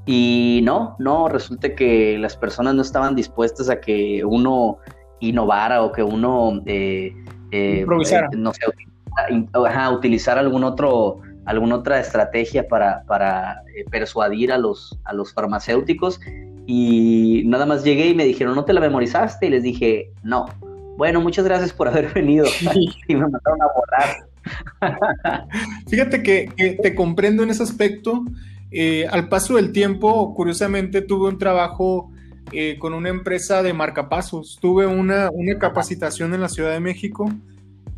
Y 0.06 0.60
no, 0.62 0.94
no, 1.00 1.28
resulta 1.28 1.74
que 1.74 2.16
las 2.16 2.36
personas 2.36 2.76
no 2.76 2.82
estaban 2.82 3.16
dispuestas 3.16 3.68
a 3.68 3.80
que 3.80 4.24
uno 4.24 4.78
innovara 5.18 5.82
o 5.82 5.90
que 5.90 6.04
uno, 6.04 6.62
eh, 6.64 7.12
eh, 7.50 7.78
Improvisara. 7.80 8.28
Eh, 8.32 8.36
no 8.36 8.52
sé, 8.52 8.60
ajá, 9.52 9.90
utilizar 9.90 10.38
algún 10.38 10.62
otro, 10.62 11.18
alguna 11.44 11.74
otra 11.74 11.98
estrategia 11.98 12.68
para, 12.68 13.02
para 13.08 13.62
persuadir 13.90 14.52
a 14.52 14.58
los, 14.58 14.96
a 15.02 15.12
los 15.12 15.34
farmacéuticos. 15.34 16.20
Y 16.68 17.42
nada 17.46 17.66
más 17.66 17.82
llegué 17.82 18.06
y 18.06 18.14
me 18.14 18.24
dijeron, 18.24 18.54
¿no 18.54 18.64
te 18.64 18.72
la 18.72 18.80
memorizaste? 18.80 19.46
Y 19.46 19.50
les 19.50 19.64
dije, 19.64 20.12
no 20.22 20.46
bueno, 20.98 21.20
muchas 21.20 21.44
gracias 21.44 21.72
por 21.72 21.86
haber 21.86 22.12
venido. 22.12 22.44
y 23.08 23.14
me 23.14 23.20
mandaron 23.20 23.62
a 23.62 23.66
borrar. 23.72 25.48
Fíjate 25.88 26.24
que, 26.24 26.78
te 26.82 26.94
comprendo 26.96 27.44
en 27.44 27.50
ese 27.50 27.62
aspecto. 27.62 28.24
Eh, 28.72 29.06
al 29.08 29.28
paso 29.28 29.54
del 29.54 29.70
tiempo, 29.70 30.34
curiosamente, 30.34 31.00
tuve 31.00 31.28
un 31.28 31.38
trabajo 31.38 32.10
eh, 32.50 32.78
con 32.80 32.94
una 32.94 33.10
empresa 33.10 33.62
de 33.62 33.72
marcapasos. 33.72 34.58
Tuve 34.60 34.88
una, 34.88 35.30
una 35.30 35.56
capacitación 35.60 36.34
en 36.34 36.40
la 36.40 36.48
Ciudad 36.48 36.72
de 36.72 36.80
México. 36.80 37.30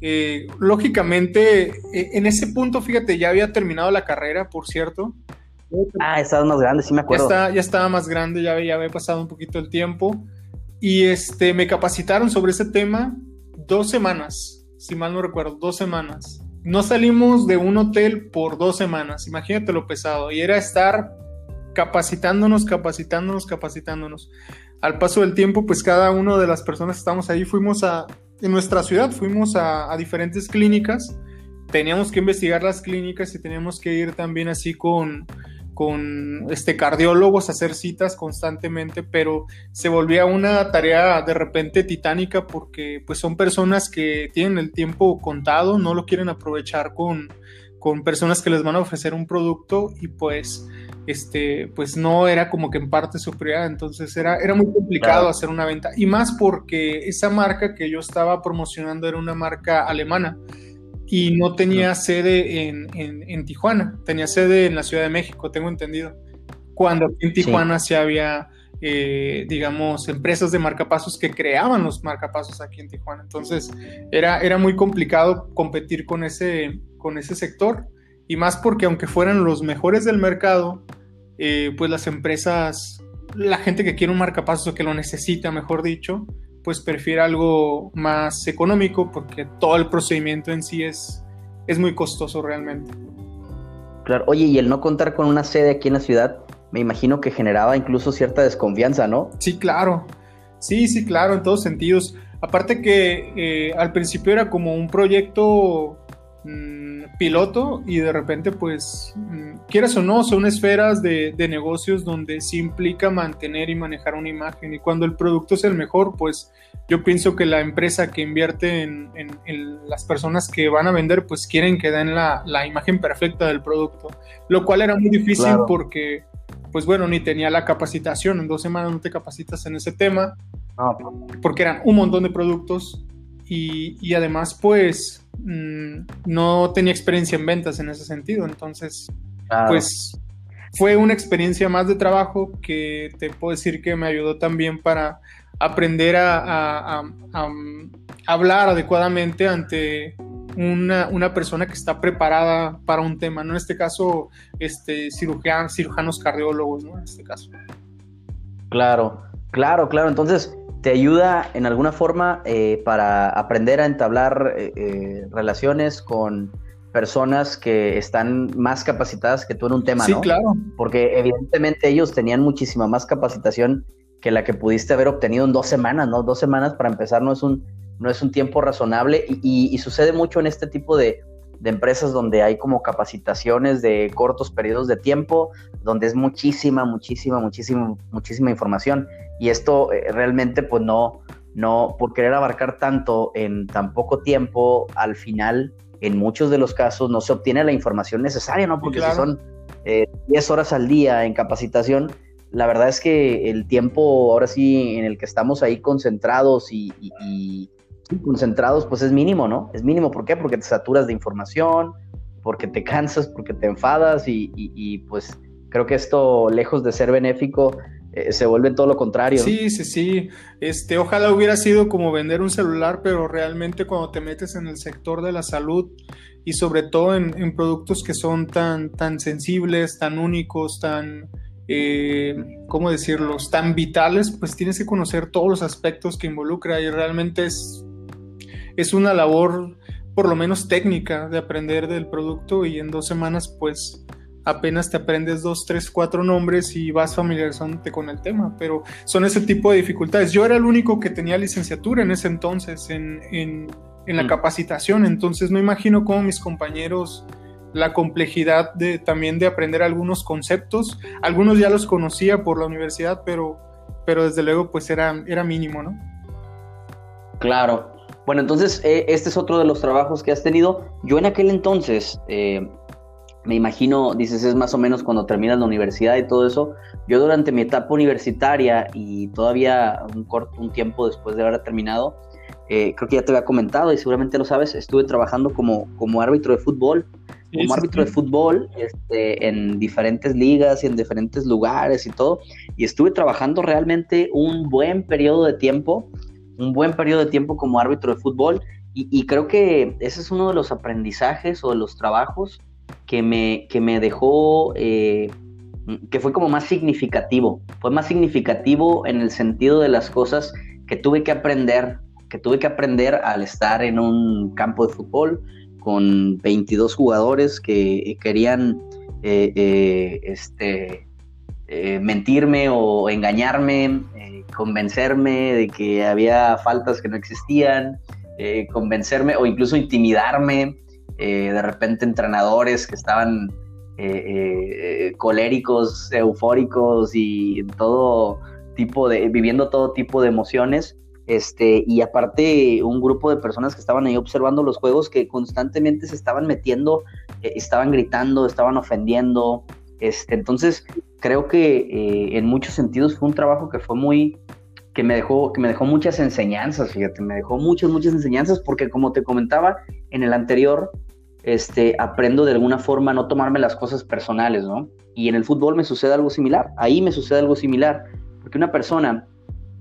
Eh, 0.03 0.47
lógicamente, 0.59 1.71
eh, 1.95 2.11
en 2.13 2.27
ese 2.27 2.49
punto, 2.49 2.83
fíjate, 2.83 3.17
ya 3.17 3.31
había 3.31 3.51
terminado 3.51 3.91
la 3.91 4.05
carrera, 4.05 4.51
por 4.51 4.67
cierto. 4.67 5.15
Ah, 5.99 6.21
estaba 6.21 6.45
más 6.45 6.61
grande, 6.61 6.83
sí 6.83 6.93
me 6.93 7.01
acuerdo. 7.01 7.31
Ya, 7.31 7.49
ya 7.49 7.61
estaba 7.63 7.89
más 7.89 8.09
grande, 8.09 8.43
ya, 8.43 8.61
ya 8.61 8.75
había 8.75 8.91
pasado 8.91 9.23
un 9.23 9.29
poquito 9.29 9.59
el 9.59 9.71
tiempo. 9.71 10.23
Y 10.81 11.05
este, 11.05 11.53
me 11.53 11.67
capacitaron 11.67 12.31
sobre 12.31 12.53
ese 12.53 12.65
tema 12.65 13.15
dos 13.67 13.91
semanas, 13.91 14.67
si 14.79 14.95
mal 14.95 15.13
no 15.13 15.23
recuerdo, 15.23 15.57
dos 15.61 15.77
semanas. 15.77 16.43
No 16.63 16.83
salimos 16.83 17.47
de 17.47 17.57
un 17.57 17.77
hotel 17.77 18.31
por 18.31 18.59
dos 18.59 18.77
semanas, 18.77 19.27
imagínate 19.27 19.73
lo 19.73 19.87
pesado. 19.87 20.31
Y 20.31 20.41
era 20.41 20.57
estar 20.57 21.13
capacitándonos, 21.75 22.65
capacitándonos, 22.65 23.47
capacitándonos. 23.47 24.31
Al 24.81 24.99
paso 24.99 25.21
del 25.21 25.35
tiempo, 25.35 25.67
pues 25.67 25.83
cada 25.83 26.11
una 26.11 26.39
de 26.39 26.47
las 26.47 26.63
personas 26.63 26.97
que 26.97 27.01
estábamos 27.01 27.29
ahí 27.31 27.45
fuimos 27.45 27.85
a, 27.85 28.07
en 28.41 28.51
nuestra 28.51 28.83
ciudad, 28.83 29.11
fuimos 29.11 29.57
a, 29.57 29.93
a 29.93 29.97
diferentes 29.97 30.49
clínicas. 30.49 31.17
Teníamos 31.71 32.11
que 32.11 32.21
investigar 32.21 32.63
las 32.63 32.81
clínicas 32.81 33.35
y 33.35 33.41
teníamos 33.41 33.79
que 33.79 33.95
ir 33.95 34.13
también 34.13 34.49
así 34.49 34.75
con, 34.75 35.27
con 35.81 36.45
este, 36.51 36.77
cardiólogos, 36.77 37.49
hacer 37.49 37.73
citas 37.75 38.15
constantemente, 38.15 39.03
pero 39.03 39.47
se 39.73 39.89
volvía 39.89 40.27
una 40.27 40.71
tarea 40.73 41.23
de 41.23 41.33
repente 41.33 41.85
titánica 41.85 42.47
porque 42.47 43.03
pues 43.07 43.19
son 43.19 43.35
personas 43.35 43.89
que 43.89 44.29
tienen 44.35 44.59
el 44.59 44.73
tiempo 44.73 45.19
contado, 45.23 45.79
no 45.79 45.95
lo 45.95 46.05
quieren 46.05 46.29
aprovechar 46.29 46.93
con, 46.93 47.33
con 47.79 48.05
personas 48.05 48.43
que 48.43 48.51
les 48.51 48.63
van 48.63 48.77
a 48.77 48.81
ofrecer 48.81 49.15
un 49.15 49.27
producto 49.27 49.91
y 50.03 50.09
pues 50.09 50.69
este 51.07 51.73
pues 51.75 51.97
no 51.97 52.29
era 52.29 52.51
como 52.51 52.69
que 52.69 52.77
en 52.77 52.91
parte 52.91 53.19
su 53.19 53.33
prioridad, 53.33 53.65
entonces 53.65 54.15
era, 54.19 54.37
era 54.37 54.53
muy 54.53 54.71
complicado 54.71 55.31
hacer 55.31 55.49
una 55.49 55.65
venta. 55.65 55.93
Y 55.97 56.05
más 56.05 56.33
porque 56.39 57.09
esa 57.09 57.31
marca 57.31 57.75
que 57.75 57.89
yo 57.89 58.01
estaba 58.01 58.43
promocionando 58.43 59.09
era 59.09 59.17
una 59.17 59.35
marca 59.35 59.87
alemana 59.87 60.37
y 61.13 61.37
no 61.37 61.57
tenía 61.57 61.93
sede 61.97 62.69
en, 62.69 63.45
Tijuana, 63.45 63.99
tenía 64.05 64.29
sede 64.29 64.67
en 64.67 64.77
la 64.77 64.85
Ciudad 64.85 65.03
de 65.03 65.09
México, 65.09 65.51
tengo 65.51 65.69
entendido. 65.69 66.15
Cuando 66.75 67.09
en 67.19 67.33
Tijuana 67.33 67.81
sí, 67.81 67.95
había, 67.95 68.49
eh, 68.81 69.45
digamos, 69.49 70.09
empresas 70.09 70.53
de 70.53 70.61
marcapasos 70.61 71.19
que 71.19 71.33
creaban 71.33 71.83
los 71.83 72.05
marcapasos 72.05 72.61
aquí 72.61 72.81
en 72.81 72.89
Tijuana. 72.89 73.25
Entonces 73.25 73.73
era, 74.13 74.41
era 74.41 74.57
muy 74.57 74.77
complicado 74.77 75.53
competir 75.53 76.07
con 76.07 76.23
ese, 76.23 76.81
con 76.97 77.19
ese 77.19 77.35
sector. 77.35 77.87
Y 78.29 78.37
más 78.37 78.59
porque 78.59 78.87
aunque 78.87 79.09
fueran 79.09 79.43
los 79.43 79.63
mejores 79.63 80.05
del 80.05 80.19
mercado, 80.19 80.85
eh, 81.39 81.75
pues 81.77 81.91
las 81.91 82.07
empresas, 82.07 83.03
la 83.35 83.59
gente 83.59 83.83
que 83.83 83.97
quiere 83.97 84.13
un 84.13 84.19
marcapasos 84.21 84.69
o 84.69 84.75
que 84.75 84.85
lo 84.85 84.95
necesita, 84.95 85.51
mejor 85.51 85.83
dicho, 85.83 86.25
pues 86.63 86.81
prefiere 86.81 87.21
algo 87.21 87.91
más 87.95 88.47
económico 88.47 89.11
porque 89.11 89.47
todo 89.59 89.77
el 89.77 89.89
procedimiento 89.89 90.53
en 90.53 90.63
sí 90.63 90.83
es, 90.83 91.25
es 91.67 91.79
muy 91.79 91.95
costoso 91.95 92.43
realmente. 92.43 92.93
Claro, 94.05 94.25
oye, 94.27 94.45
y 94.45 94.59
el 94.59 94.69
no 94.69 94.81
contar 94.81 95.15
con 95.15 95.27
una 95.27 95.45
sede 95.45 95.71
aquí 95.71 95.89
en 95.89 95.95
la 95.95 96.01
ciudad, 96.01 96.39
me 96.73 96.81
imagino 96.81 97.21
que 97.21 97.31
generaba 97.31 97.77
incluso 97.77 98.13
cierta 98.13 98.43
desconfianza, 98.43 99.07
¿no? 99.07 99.31
Sí, 99.39 99.59
claro. 99.59 100.07
Sí, 100.59 100.89
sí, 100.89 101.05
claro, 101.05 101.35
en 101.35 101.43
todos 101.43 101.63
sentidos. 101.63 102.15
Aparte 102.41 102.81
que 102.81 103.33
eh, 103.37 103.73
al 103.75 103.93
principio 103.93 104.33
era 104.33 104.49
como 104.49 104.75
un 104.75 104.89
proyecto 104.89 105.99
mm, 106.45 107.17
piloto 107.19 107.83
y 107.87 107.99
de 107.99 108.13
repente 108.13 108.53
pues 108.53 109.13
mm, 109.17 109.67
quieras 109.69 109.97
o 109.97 110.03
no, 110.03 110.23
son 110.25 110.47
esferas 110.47 111.03
de, 111.03 111.35
negocios 111.49 112.05
donde 112.05 112.41
sí 112.41 112.59
implica 112.59 113.11
mantener 113.11 113.71
y 113.71 113.75
manejar 113.75 114.15
una 114.15 114.29
imagen. 114.29 114.75
Y 114.75 114.79
cuando 114.79 115.05
el 115.07 115.15
producto 115.17 115.55
es 115.55 115.65
el 115.65 115.75
mejor 115.75 116.17
pues 116.17 116.53
yo 116.89 117.03
pienso 117.03 117.37
que 117.37 117.47
la 117.47 117.61
empresa 117.61 118.11
que 118.11 118.23
invierte 118.23 118.83
en, 118.83 119.11
las 119.87 120.05
personas 120.05 120.49
que 120.49 120.69
van 120.69 120.87
a 120.87 120.93
vender 120.93 121.27
pues 121.27 121.47
quieren 121.47 121.79
que 121.79 121.91
den 121.91 122.15
la, 122.15 122.67
imagen 122.67 123.01
perfecta 123.01 123.47
del 123.47 123.63
producto, 123.63 124.09
lo 124.49 124.65
cual 124.65 124.83
era 124.83 124.97
muy 124.97 125.11
difícil 125.11 125.57
porque 125.67 126.25
pues 126.73 126.87
bueno, 126.87 127.09
ni 127.09 127.21
tenía 127.21 127.51
la 127.51 127.65
capacitación, 127.65 128.39
en 128.39 128.47
dos 128.47 128.63
semanas 128.63 128.93
no 128.93 129.01
te 129.01 129.11
capacitas 129.11 129.67
en 129.67 129.75
ese 129.75 129.91
tema, 129.91 130.37
porque 131.43 131.63
eran 131.63 131.83
un 131.85 131.97
montón 131.97 132.23
de 132.23 132.31
productos. 132.31 133.05
Y, 133.47 133.97
y 134.01 134.15
además 134.15 134.57
pues 134.61 135.20
Mm, 135.39 136.07
no 136.27 136.73
tenía 136.73 136.93
experiencia 136.93 137.37
en 137.37 137.47
ventas 137.47 137.79
en 137.81 137.89
ese 137.89 138.05
sentido, 138.05 138.45
entonces, 138.45 139.11
pues 139.69 140.13
fue 140.75 140.97
una 140.97 141.13
experiencia 141.13 141.69
más 141.69 141.89
de 141.89 141.97
trabajo 141.97 142.53
que 142.63 143.11
te 143.19 143.31
puedo 143.31 143.51
decir 143.51 143.83
que 143.83 143.97
me 143.97 144.07
ayudó 144.07 144.39
también 144.39 144.81
para 144.81 145.21
aprender 145.59 146.17
a, 146.17 147.03
hablar 148.27 148.69
adecuadamente 148.69 149.49
ante 149.49 150.15
una, 150.57 151.35
persona 151.35 151.67
que 151.67 151.73
está 151.73 152.01
preparada 152.01 152.79
para 152.85 153.03
un 153.03 153.19
tema, 153.19 153.43
¿no? 153.43 153.51
En 153.51 153.57
este 153.57 153.77
caso, 153.77 154.31
este, 154.59 155.11
cirujanos 155.11 156.19
cardiólogos, 156.23 156.85
¿no? 156.85 156.99
En 156.99 157.05
este 157.05 157.25
caso. 157.25 157.51
Claro, 158.69 159.23
claro, 159.51 159.89
claro. 159.89 160.09
Entonces, 160.09 160.57
te 160.83 160.91
ayuda 160.91 161.51
en 161.55 161.67
alguna 161.67 161.93
forma 161.93 162.43
eh, 162.45 162.83
para 162.85 163.29
aprender 163.29 163.81
a 163.81 163.87
entablar 163.87 164.55
eh, 164.57 164.73
eh, 164.77 165.27
relaciones 165.31 166.01
con 166.01 166.51
personas 166.93 167.57
que 167.57 167.99
están 167.99 168.51
más 168.57 168.83
capacitadas 168.83 169.47
que 169.47 169.55
tú 169.55 169.67
en 169.67 169.75
un 169.75 169.85
tema, 169.85 170.05
sí, 170.05 170.15
claro. 170.23 170.55
Porque 170.77 171.19
evidentemente 171.19 171.89
ellos 171.89 172.13
tenían 172.13 172.41
muchísima 172.41 172.89
más 172.89 173.07
capacitación 173.07 173.85
que 174.21 174.31
la 174.31 174.43
que 174.45 174.55
pudiste 174.55 174.93
haber 174.93 175.09
obtenido 175.09 175.45
en 175.45 175.53
dos 175.53 175.67
semanas, 175.67 176.09
¿no? 176.09 176.23
Dos 176.23 176.41
semanas 176.41 176.75
para 176.75 176.91
empezar 176.91 177.23
no 177.23 177.33
es 177.33 177.43
un, 177.43 177.65
no 177.99 178.11
es 178.11 178.21
un 178.23 178.33
tiempo 178.33 178.61
razonable 178.61 179.25
y, 179.29 179.77
sucede 179.79 180.13
mucho 180.13 180.41
en 180.41 180.47
este 180.47 180.67
tipo 180.67 180.97
de, 180.97 181.23
de 181.61 181.71
empresas 181.71 182.13
donde 182.13 182.43
hay 182.43 182.59
como 182.59 182.83
capacitaciones 182.83 183.83
de 183.83 184.11
cortos 184.15 184.51
periodos 184.51 184.89
de 184.89 184.97
tiempo, 184.97 185.51
donde 185.83 186.07
es 186.07 186.15
muchísima, 186.15 186.85
muchísima, 186.85 187.39
muchísima, 187.39 187.97
muchísima 188.11 188.51
información. 188.51 189.07
Y 189.39 189.51
esto 189.51 189.93
eh, 189.93 190.11
realmente, 190.11 190.63
pues 190.63 190.83
no, 190.83 191.21
no, 191.55 191.97
por 191.99 192.15
querer 192.15 192.33
abarcar 192.33 192.79
tanto 192.79 193.31
en 193.35 193.67
tan 193.67 193.93
poco 193.93 194.21
tiempo, 194.21 194.87
al 194.95 195.15
final, 195.17 195.75
en 196.01 196.17
muchos 196.17 196.51
de 196.51 196.57
los 196.57 196.73
casos, 196.73 197.11
no 197.11 197.21
se 197.21 197.35
obtiene 197.35 197.63
la 197.63 197.73
información 197.73 198.23
necesaria, 198.23 198.67
¿no? 198.67 198.81
Porque 198.81 199.03
si 199.03 199.11
son 199.13 199.39
10 199.85 200.09
eh, 200.49 200.53
horas 200.53 200.73
al 200.73 200.89
día 200.89 201.27
en 201.27 201.35
capacitación, 201.35 202.11
la 202.53 202.67
verdad 202.67 202.89
es 202.89 203.01
que 203.01 203.51
el 203.51 203.67
tiempo 203.67 204.33
ahora 204.33 204.47
sí 204.47 204.97
en 204.97 205.05
el 205.05 205.19
que 205.19 205.27
estamos 205.27 205.63
ahí 205.63 205.81
concentrados 205.81 206.73
y 206.73 206.91
concentrados, 208.19 208.87
pues 208.87 209.03
es 209.03 209.13
mínimo, 209.13 209.49
¿no? 209.49 209.71
Es 209.73 209.83
mínimo, 209.83 210.11
¿por 210.11 210.25
qué? 210.25 210.37
Porque 210.37 210.57
te 210.57 210.65
saturas 210.65 211.07
de 211.07 211.13
información, 211.13 211.93
porque 212.43 212.67
te 212.67 212.85
cansas, 212.85 213.29
porque 213.29 213.55
te 213.55 213.67
enfadas 213.67 214.25
y, 214.27 214.99
pues 215.09 215.39
creo 215.69 215.87
que 215.87 215.95
esto, 215.95 216.51
lejos 216.51 216.83
de 216.83 216.93
ser 216.93 217.13
benéfico, 217.13 217.77
eh, 218.13 218.33
se 218.33 218.47
vuelve 218.47 218.73
todo 218.73 218.89
lo 218.89 218.97
contrario. 218.97 219.39
Sí, 219.39 219.71
sí, 219.71 219.85
sí. 219.85 220.29
Este, 220.61 220.99
ojalá 220.99 221.33
hubiera 221.33 221.57
sido 221.57 221.89
como 221.89 222.11
vender 222.11 222.43
un 222.43 222.51
celular, 222.51 223.03
pero 223.05 223.29
realmente 223.29 223.87
cuando 223.87 224.11
te 224.11 224.21
metes 224.21 224.57
en 224.57 224.67
el 224.67 224.79
sector 224.79 225.23
de 225.23 225.31
la 225.31 225.45
salud 225.45 225.91
y 226.45 226.55
sobre 226.55 226.83
todo 226.83 227.15
en, 227.15 227.55
productos 227.55 228.03
que 228.03 228.15
son 228.15 228.47
tan, 228.47 228.91
tan 228.91 229.21
sensibles, 229.21 229.99
tan 229.99 230.19
únicos, 230.19 230.81
tan, 230.81 231.29
eh, 231.69 232.35
¿cómo 232.67 232.91
decirlos?, 232.91 233.51
tan 233.51 233.75
vitales, 233.77 234.33
pues 234.33 234.57
tienes 234.57 234.79
que 234.79 234.87
conocer 234.87 235.31
todos 235.31 235.49
los 235.49 235.63
aspectos 235.63 236.19
que 236.19 236.27
involucra 236.27 236.81
y 236.81 236.91
realmente 236.91 237.47
es 237.47 237.85
es 238.77 238.95
una 238.95 239.15
labor 239.15 239.77
por 240.15 240.29
lo 240.29 240.37
menos 240.37 240.69
técnica 240.69 241.29
de 241.29 241.39
aprender 241.39 241.89
del 241.89 242.07
producto 242.07 242.67
y 242.67 242.79
en 242.79 242.91
dos 242.91 243.07
semanas 243.07 243.49
pues 243.59 244.05
apenas 244.45 244.91
te 244.91 244.97
aprendes 244.97 245.43
dos, 245.43 245.65
tres, 245.67 245.91
cuatro 245.91 246.25
nombres 246.25 246.75
y 246.77 246.91
vas 246.91 247.15
familiarizándote 247.15 247.93
con 247.93 248.09
el 248.09 248.21
tema, 248.21 248.57
pero 248.59 248.83
son 249.05 249.25
ese 249.25 249.41
tipo 249.41 249.71
de 249.71 249.79
dificultades. 249.79 250.33
Yo 250.33 250.45
era 250.45 250.57
el 250.57 250.65
único 250.65 250.99
que 250.99 251.11
tenía 251.11 251.39
licenciatura 251.39 252.03
en 252.03 252.11
ese 252.11 252.29
entonces 252.29 252.91
en, 252.91 253.21
en, 253.33 253.69
la 254.07 254.25
mm. 254.25 254.27
capacitación, 254.27 255.07
entonces 255.07 255.51
no 255.51 255.59
imagino 255.59 256.05
cómo 256.05 256.23
mis 256.23 256.41
compañeros 256.41 257.25
la 257.73 257.93
complejidad 257.93 258.75
de 258.75 258.99
también 258.99 259.39
de 259.39 259.47
aprender 259.47 259.83
algunos 259.83 260.25
conceptos, 260.25 260.99
algunos 261.23 261.59
ya 261.59 261.71
los 261.71 261.87
conocía 261.87 262.43
por 262.43 262.59
la 262.59 262.67
universidad, 262.67 263.23
pero, 263.25 263.59
pero 264.05 264.25
desde 264.25 264.43
luego 264.43 264.73
pues 264.73 264.91
era, 264.91 265.23
era 265.29 265.45
mínimo, 265.45 265.83
¿no? 265.83 265.97
Claro, 267.39 268.00
bueno, 268.31 268.43
entonces 268.43 268.81
eh, 268.85 269.07
este 269.09 269.29
es 269.29 269.37
otro 269.37 269.59
de 269.59 269.65
los 269.65 269.81
trabajos 269.81 270.23
que 270.23 270.31
has 270.31 270.45
tenido. 270.45 270.85
Yo 271.03 271.19
en 271.19 271.27
aquel 271.27 271.51
entonces, 271.51 272.21
eh, 272.29 272.65
me 273.45 273.57
imagino, 273.57 274.15
dices, 274.15 274.45
es 274.45 274.55
más 274.55 274.73
o 274.73 274.79
menos 274.79 275.03
cuando 275.03 275.27
terminas 275.27 275.59
la 275.59 275.65
universidad 275.65 276.17
y 276.17 276.29
todo 276.29 276.47
eso. 276.47 276.73
Yo 277.09 277.19
durante 277.19 277.51
mi 277.51 277.63
etapa 277.63 277.93
universitaria 277.93 278.87
y 278.95 279.27
todavía 279.35 280.05
un 280.15 280.23
corto 280.23 280.61
un 280.61 280.71
tiempo 280.71 281.09
después 281.09 281.35
de 281.35 281.43
haber 281.43 281.61
terminado, 281.65 282.15
eh, 282.69 282.95
creo 282.97 283.09
que 283.09 283.17
ya 283.17 283.23
te 283.23 283.33
había 283.33 283.45
comentado 283.45 283.93
y 283.93 283.99
seguramente 283.99 284.39
lo 284.39 284.45
sabes, 284.45 284.77
estuve 284.77 285.03
trabajando 285.03 285.53
como, 285.53 285.89
como 285.97 286.23
árbitro 286.23 286.55
de 286.57 286.63
fútbol. 286.63 287.05
como 287.53 287.75
árbitro 287.75 288.05
de 288.05 288.13
fútbol 288.13 288.71
este, 288.77 289.45
en 289.45 289.81
diferentes 289.81 290.37
ligas 290.37 290.85
y 290.85 290.87
en 290.87 290.95
diferentes 290.95 291.47
lugares 291.47 292.07
y 292.07 292.11
todo. 292.11 292.39
Y 292.77 292.85
estuve 292.85 293.11
trabajando 293.11 293.61
realmente 293.61 294.31
un 294.33 294.69
buen 294.69 295.03
periodo 295.03 295.47
de 295.47 295.55
tiempo, 295.55 296.09
un 296.61 296.73
buen 296.73 296.93
periodo 296.93 297.25
de 297.25 297.31
tiempo 297.31 297.57
como 297.57 297.81
árbitro 297.81 298.15
de 298.15 298.21
fútbol. 298.21 298.61
Y, 298.93 299.25
creo 299.27 299.47
que 299.47 299.97
ese 300.01 300.21
es 300.21 300.33
uno 300.33 300.49
de 300.49 300.55
los 300.55 300.73
aprendizajes 300.73 301.63
o 301.63 301.71
de 301.71 301.77
los 301.77 301.97
trabajos 301.97 302.61
que 303.07 303.23
me, 303.23 303.69
que 303.71 303.81
me 303.81 304.01
dejó, 304.01 304.73
eh, 304.75 305.31
que 306.11 306.19
fue 306.19 306.33
como 306.33 306.49
más 306.49 306.65
significativo. 306.65 307.61
Fue 307.81 307.93
más 307.93 308.09
significativo 308.09 309.07
en 309.07 309.21
el 309.21 309.31
sentido 309.31 309.79
de 309.79 309.89
las 309.89 310.11
cosas 310.11 310.53
que 310.89 310.97
tuve 310.97 311.23
que 311.23 311.31
aprender, 311.31 311.99
que 312.29 312.39
tuve 312.39 312.59
que 312.59 312.67
aprender 312.67 313.15
al 313.15 313.45
estar 313.45 313.81
en 313.81 314.01
un 314.01 314.57
campo 314.57 314.89
de 314.89 314.93
fútbol 314.93 315.41
con 315.79 316.39
22 316.39 316.97
jugadores 316.97 317.61
que 317.61 318.19
querían 318.21 318.83
eh, 319.23 319.53
eh, 319.55 320.21
este, 320.25 321.07
mentirme 322.01 322.69
o 322.69 323.09
engañarme, 323.09 324.03
convencerme 324.57 325.55
de 325.55 325.69
que 325.69 326.07
había 326.07 326.57
faltas 326.59 327.01
que 327.01 327.09
no 327.09 327.17
existían, 327.17 327.99
eh, 328.39 328.67
convencerme 328.73 329.37
o 329.37 329.47
incluso 329.47 329.77
intimidarme. 329.77 330.77
Eh, 331.19 331.53
de 331.53 331.61
repente 331.61 332.05
entrenadores 332.05 332.87
que 332.87 332.95
estaban 332.95 333.53
eh, 333.99 335.13
coléricos, 335.19 336.11
eufóricos 336.13 337.11
y 337.13 337.63
todo 337.77 338.41
tipo 338.75 339.09
de, 339.09 339.29
viviendo 339.29 339.69
todo 339.69 339.93
tipo 339.93 340.23
de 340.23 340.29
emociones. 340.29 340.97
Este, 341.27 341.85
y 341.87 342.01
aparte 342.01 342.83
un 342.83 343.01
grupo 343.01 343.31
de 343.31 343.37
personas 343.37 343.75
que 343.75 343.81
estaban 343.81 344.07
ahí 344.07 344.17
observando 344.17 344.63
los 344.63 344.79
juegos 344.79 345.09
que 345.11 345.29
constantemente 345.29 346.07
se 346.07 346.17
estaban 346.17 346.47
metiendo, 346.47 347.05
estaban 347.43 347.93
gritando, 347.93 348.47
estaban 348.47 348.77
ofendiendo. 348.77 349.65
Este, 350.01 350.35
entonces, 350.35 350.85
creo 351.21 351.47
que 351.47 352.37
en 352.37 352.47
muchos 352.47 352.75
sentidos 352.75 353.19
fue 353.19 353.29
un 353.29 353.35
trabajo 353.35 353.69
que 353.69 353.79
fue 353.79 353.97
muy, 353.97 354.39
que 354.95 355.03
me 355.03 355.15
dejó, 355.15 355.53
que 355.53 355.61
me 355.61 355.69
dejó 355.69 355.85
muchas 355.85 356.19
enseñanzas, 356.19 356.93
fíjate, 356.93 357.23
me 357.23 357.37
dejó 357.37 357.59
muchas, 357.59 357.91
muchas 357.91 358.13
enseñanzas, 358.13 358.61
porque 358.61 358.89
como 358.89 359.13
te 359.13 359.23
comentaba 359.23 359.77
en 360.11 360.23
el 360.23 360.33
anterior, 360.33 360.91
este, 361.43 361.97
aprendo 361.99 362.45
de 362.45 362.53
alguna 362.53 362.79
forma 362.79 363.13
a 363.13 363.15
no 363.15 363.29
tomarme 363.29 363.59
las 363.59 363.77
cosas 363.77 364.05
personales, 364.05 364.65
¿no? 364.65 364.89
Y 365.15 365.29
en 365.29 365.35
el 365.35 365.45
fútbol 365.45 365.77
me 365.77 365.85
sucede 365.85 366.15
algo 366.15 366.31
similar, 366.31 366.71
ahí 366.77 367.01
me 367.01 367.13
sucede 367.13 367.39
algo 367.39 367.57
similar, 367.57 368.05
porque 368.43 368.59
una 368.59 368.73
persona, 368.73 369.27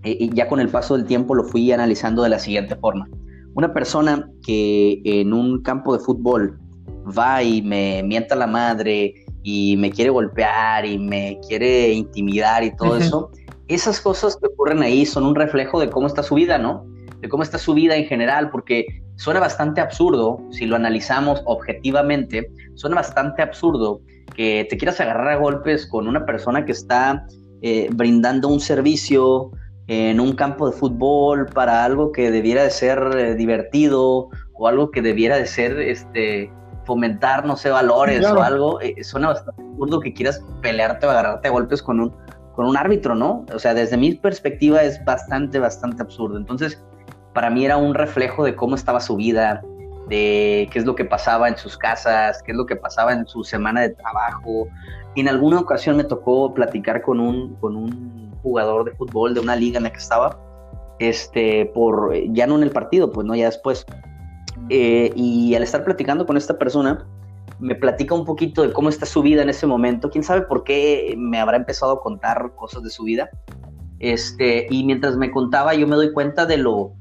eh, 0.03 0.29
ya 0.34 0.47
con 0.47 0.60
el 0.60 0.69
paso 0.69 0.95
del 0.95 1.05
tiempo 1.05 1.36
lo 1.36 1.43
fui 1.43 1.71
analizando 1.71 2.23
de 2.23 2.29
la 2.29 2.39
siguiente 2.39 2.75
forma, 2.75 3.10
una 3.55 3.73
persona 3.73 4.29
que 4.45 5.01
en 5.03 5.34
un 5.34 5.62
campo 5.63 5.97
de 5.97 6.03
fútbol 6.03 6.60
va 7.17 7.41
y 7.41 7.62
me 7.62 8.03
mienta 8.03 8.36
la 8.36 8.47
madre 8.47 9.25
y 9.43 9.78
me 9.78 9.91
quiere 9.91 10.10
golpear 10.10 10.86
y 10.86 10.97
me 10.97 11.39
quiere 11.47 11.91
intimidar 11.91 12.63
y 12.63 12.75
todo 12.75 12.97
eso, 12.97 13.32
esas 13.67 14.02
cosas 14.02 14.36
que 14.36 14.47
ocurren 14.47 14.82
ahí 14.82 15.06
son 15.06 15.25
un 15.25 15.36
reflejo 15.36 15.80
de 15.80 15.89
cómo 15.89 16.08
está 16.08 16.23
su 16.23 16.36
vida, 16.36 16.58
¿no? 16.58 16.86
De 17.21 17.30
cómo 17.30 17.43
está 17.43 17.58
su 17.58 17.73
vida 17.73 17.95
en 17.95 18.06
general, 18.06 18.49
porque 18.49 18.86
suena 19.15 19.39
bastante 19.39 19.82
absurdo, 19.82 20.39
si 20.49 20.65
lo 20.65 20.75
analizamos 20.75 21.41
objetivamente, 21.45 22.52
suena 22.75 22.97
bastante 22.97 23.41
absurdo 23.41 24.02
que 24.36 24.65
te 24.69 24.78
quieras 24.78 24.99
agarrar 24.99 25.30
a 25.30 25.36
golpes 25.36 25.86
con 25.86 26.08
una 26.08 26.25
persona 26.25 26.65
que 26.65 26.71
está 26.71 27.25
eh, 27.62 27.89
brindando 27.91 28.47
un 28.47 28.60
servicio 28.60 29.52
en 29.88 30.19
un 30.19 30.34
campo 30.34 30.69
de 30.69 30.78
fútbol 30.78 31.47
para 31.47 31.84
algo 31.84 32.12
que 32.12 32.32
debiera 32.32 32.63
de 32.63 32.69
ser 32.69 32.99
eh, 33.17 33.36
divertido 33.36 34.30
o 34.54 34.67
algo 34.67 34.91
que 34.91 35.02
debiera 35.02 35.38
de 35.38 35.47
ser 35.47 35.80
este 35.80 36.52
fomentar, 36.89 37.45
no 37.45 37.56
sé, 37.56 37.69
valores 37.69 38.25
o 38.25 38.41
algo, 38.41 38.82
eh, 38.82 39.04
suena 39.04 39.28
bastante 39.28 39.62
absurdo 39.62 39.99
que 39.99 40.12
quieras 40.12 40.43
pelearte 40.63 41.06
o 41.06 41.12
agarrarte 41.12 41.47
a 41.47 41.52
golpes 41.52 41.84
con 41.84 41.99
un 41.99 42.15
con 42.56 42.65
un 42.65 42.75
árbitro, 42.75 43.13
¿no? 43.13 43.45
O 43.54 43.60
sea, 43.60 43.75
desde 43.75 43.95
mi 43.95 44.15
perspectiva 44.15 44.82
es 44.82 45.06
bastante, 45.06 45.60
bastante 45.60 46.02
absurdo. 46.02 46.38
Entonces, 46.38 46.84
para 47.34 47.52
mí 47.52 47.63
era 47.63 47.78
un 47.78 47.93
reflejo 47.93 48.43
de 48.43 48.56
cómo 48.56 48.75
estaba 48.75 48.99
su 48.99 49.15
vida, 49.15 49.62
de 50.10 50.67
qué 50.71 50.80
es 50.80 50.86
lo 50.86 50.95
que 50.95 51.06
pasaba 51.06 51.47
en 51.47 51.58
sus 51.58 51.78
casas, 51.78 52.41
qué 52.43 52.52
es 52.52 52.58
lo 52.58 52.65
que 52.65 52.75
pasaba 52.75 53.13
en 53.13 53.25
su 53.28 53.43
semana 53.43 53.82
de 53.82 53.89
trabajo. 53.91 54.67
En 55.15 55.30
alguna 55.30 55.60
ocasión 55.60 55.95
me 55.95 56.04
tocó 56.04 56.54
platicar 56.54 57.02
con 57.04 57.19
un, 57.19 57.56
con 57.62 57.78
un 57.78 58.36
jugador 58.41 58.84
de 58.84 58.91
fútbol 58.91 59.36
de 59.36 59.39
una 59.39 59.56
liga 59.56 59.78
en 59.78 59.84
la 59.84 59.91
que 59.91 59.99
estaba, 59.99 60.38
este, 60.99 61.71
por, 61.73 62.13
ya 62.34 62.45
no 62.45 62.58
en 62.58 62.63
el 62.63 62.71
partido, 62.71 63.12
pues 63.12 63.25
no, 63.25 63.36
ya 63.36 63.45
después. 63.45 63.86
Eh, 64.69 65.12
y 65.15 65.56
al 65.56 65.63
estar 65.63 65.84
platicando 65.84 66.26
con 66.26 66.38
esta 66.38 66.58
persona, 66.58 67.06
me 67.60 67.76
platica 67.76 68.15
un 68.15 68.26
poquito 68.26 68.62
de 68.62 68.72
cómo 68.72 68.89
está 68.89 69.06
su 69.06 69.22
vida 69.22 69.41
en 69.41 69.50
ese 69.50 69.67
momento. 69.67 70.10
Quién 70.10 70.24
sabe 70.24 70.41
por 70.41 70.63
qué 70.63 71.15
me 71.17 71.39
habrá 71.39 71.58
empezado 71.58 71.93
a 71.93 72.02
contar 72.02 72.54
cosas 72.56 72.84
de 72.84 72.89
su 72.89 73.04
vida. 73.04 73.30
Este, 74.00 74.67
y 74.69 74.84
mientras 74.86 75.17
me 75.17 75.32
contaba, 75.32 75.74
yo 75.74 75.88
me 75.88 75.95
doy 75.95 76.13
cuenta 76.13 76.45
de 76.45 76.58
lo, 76.58 76.93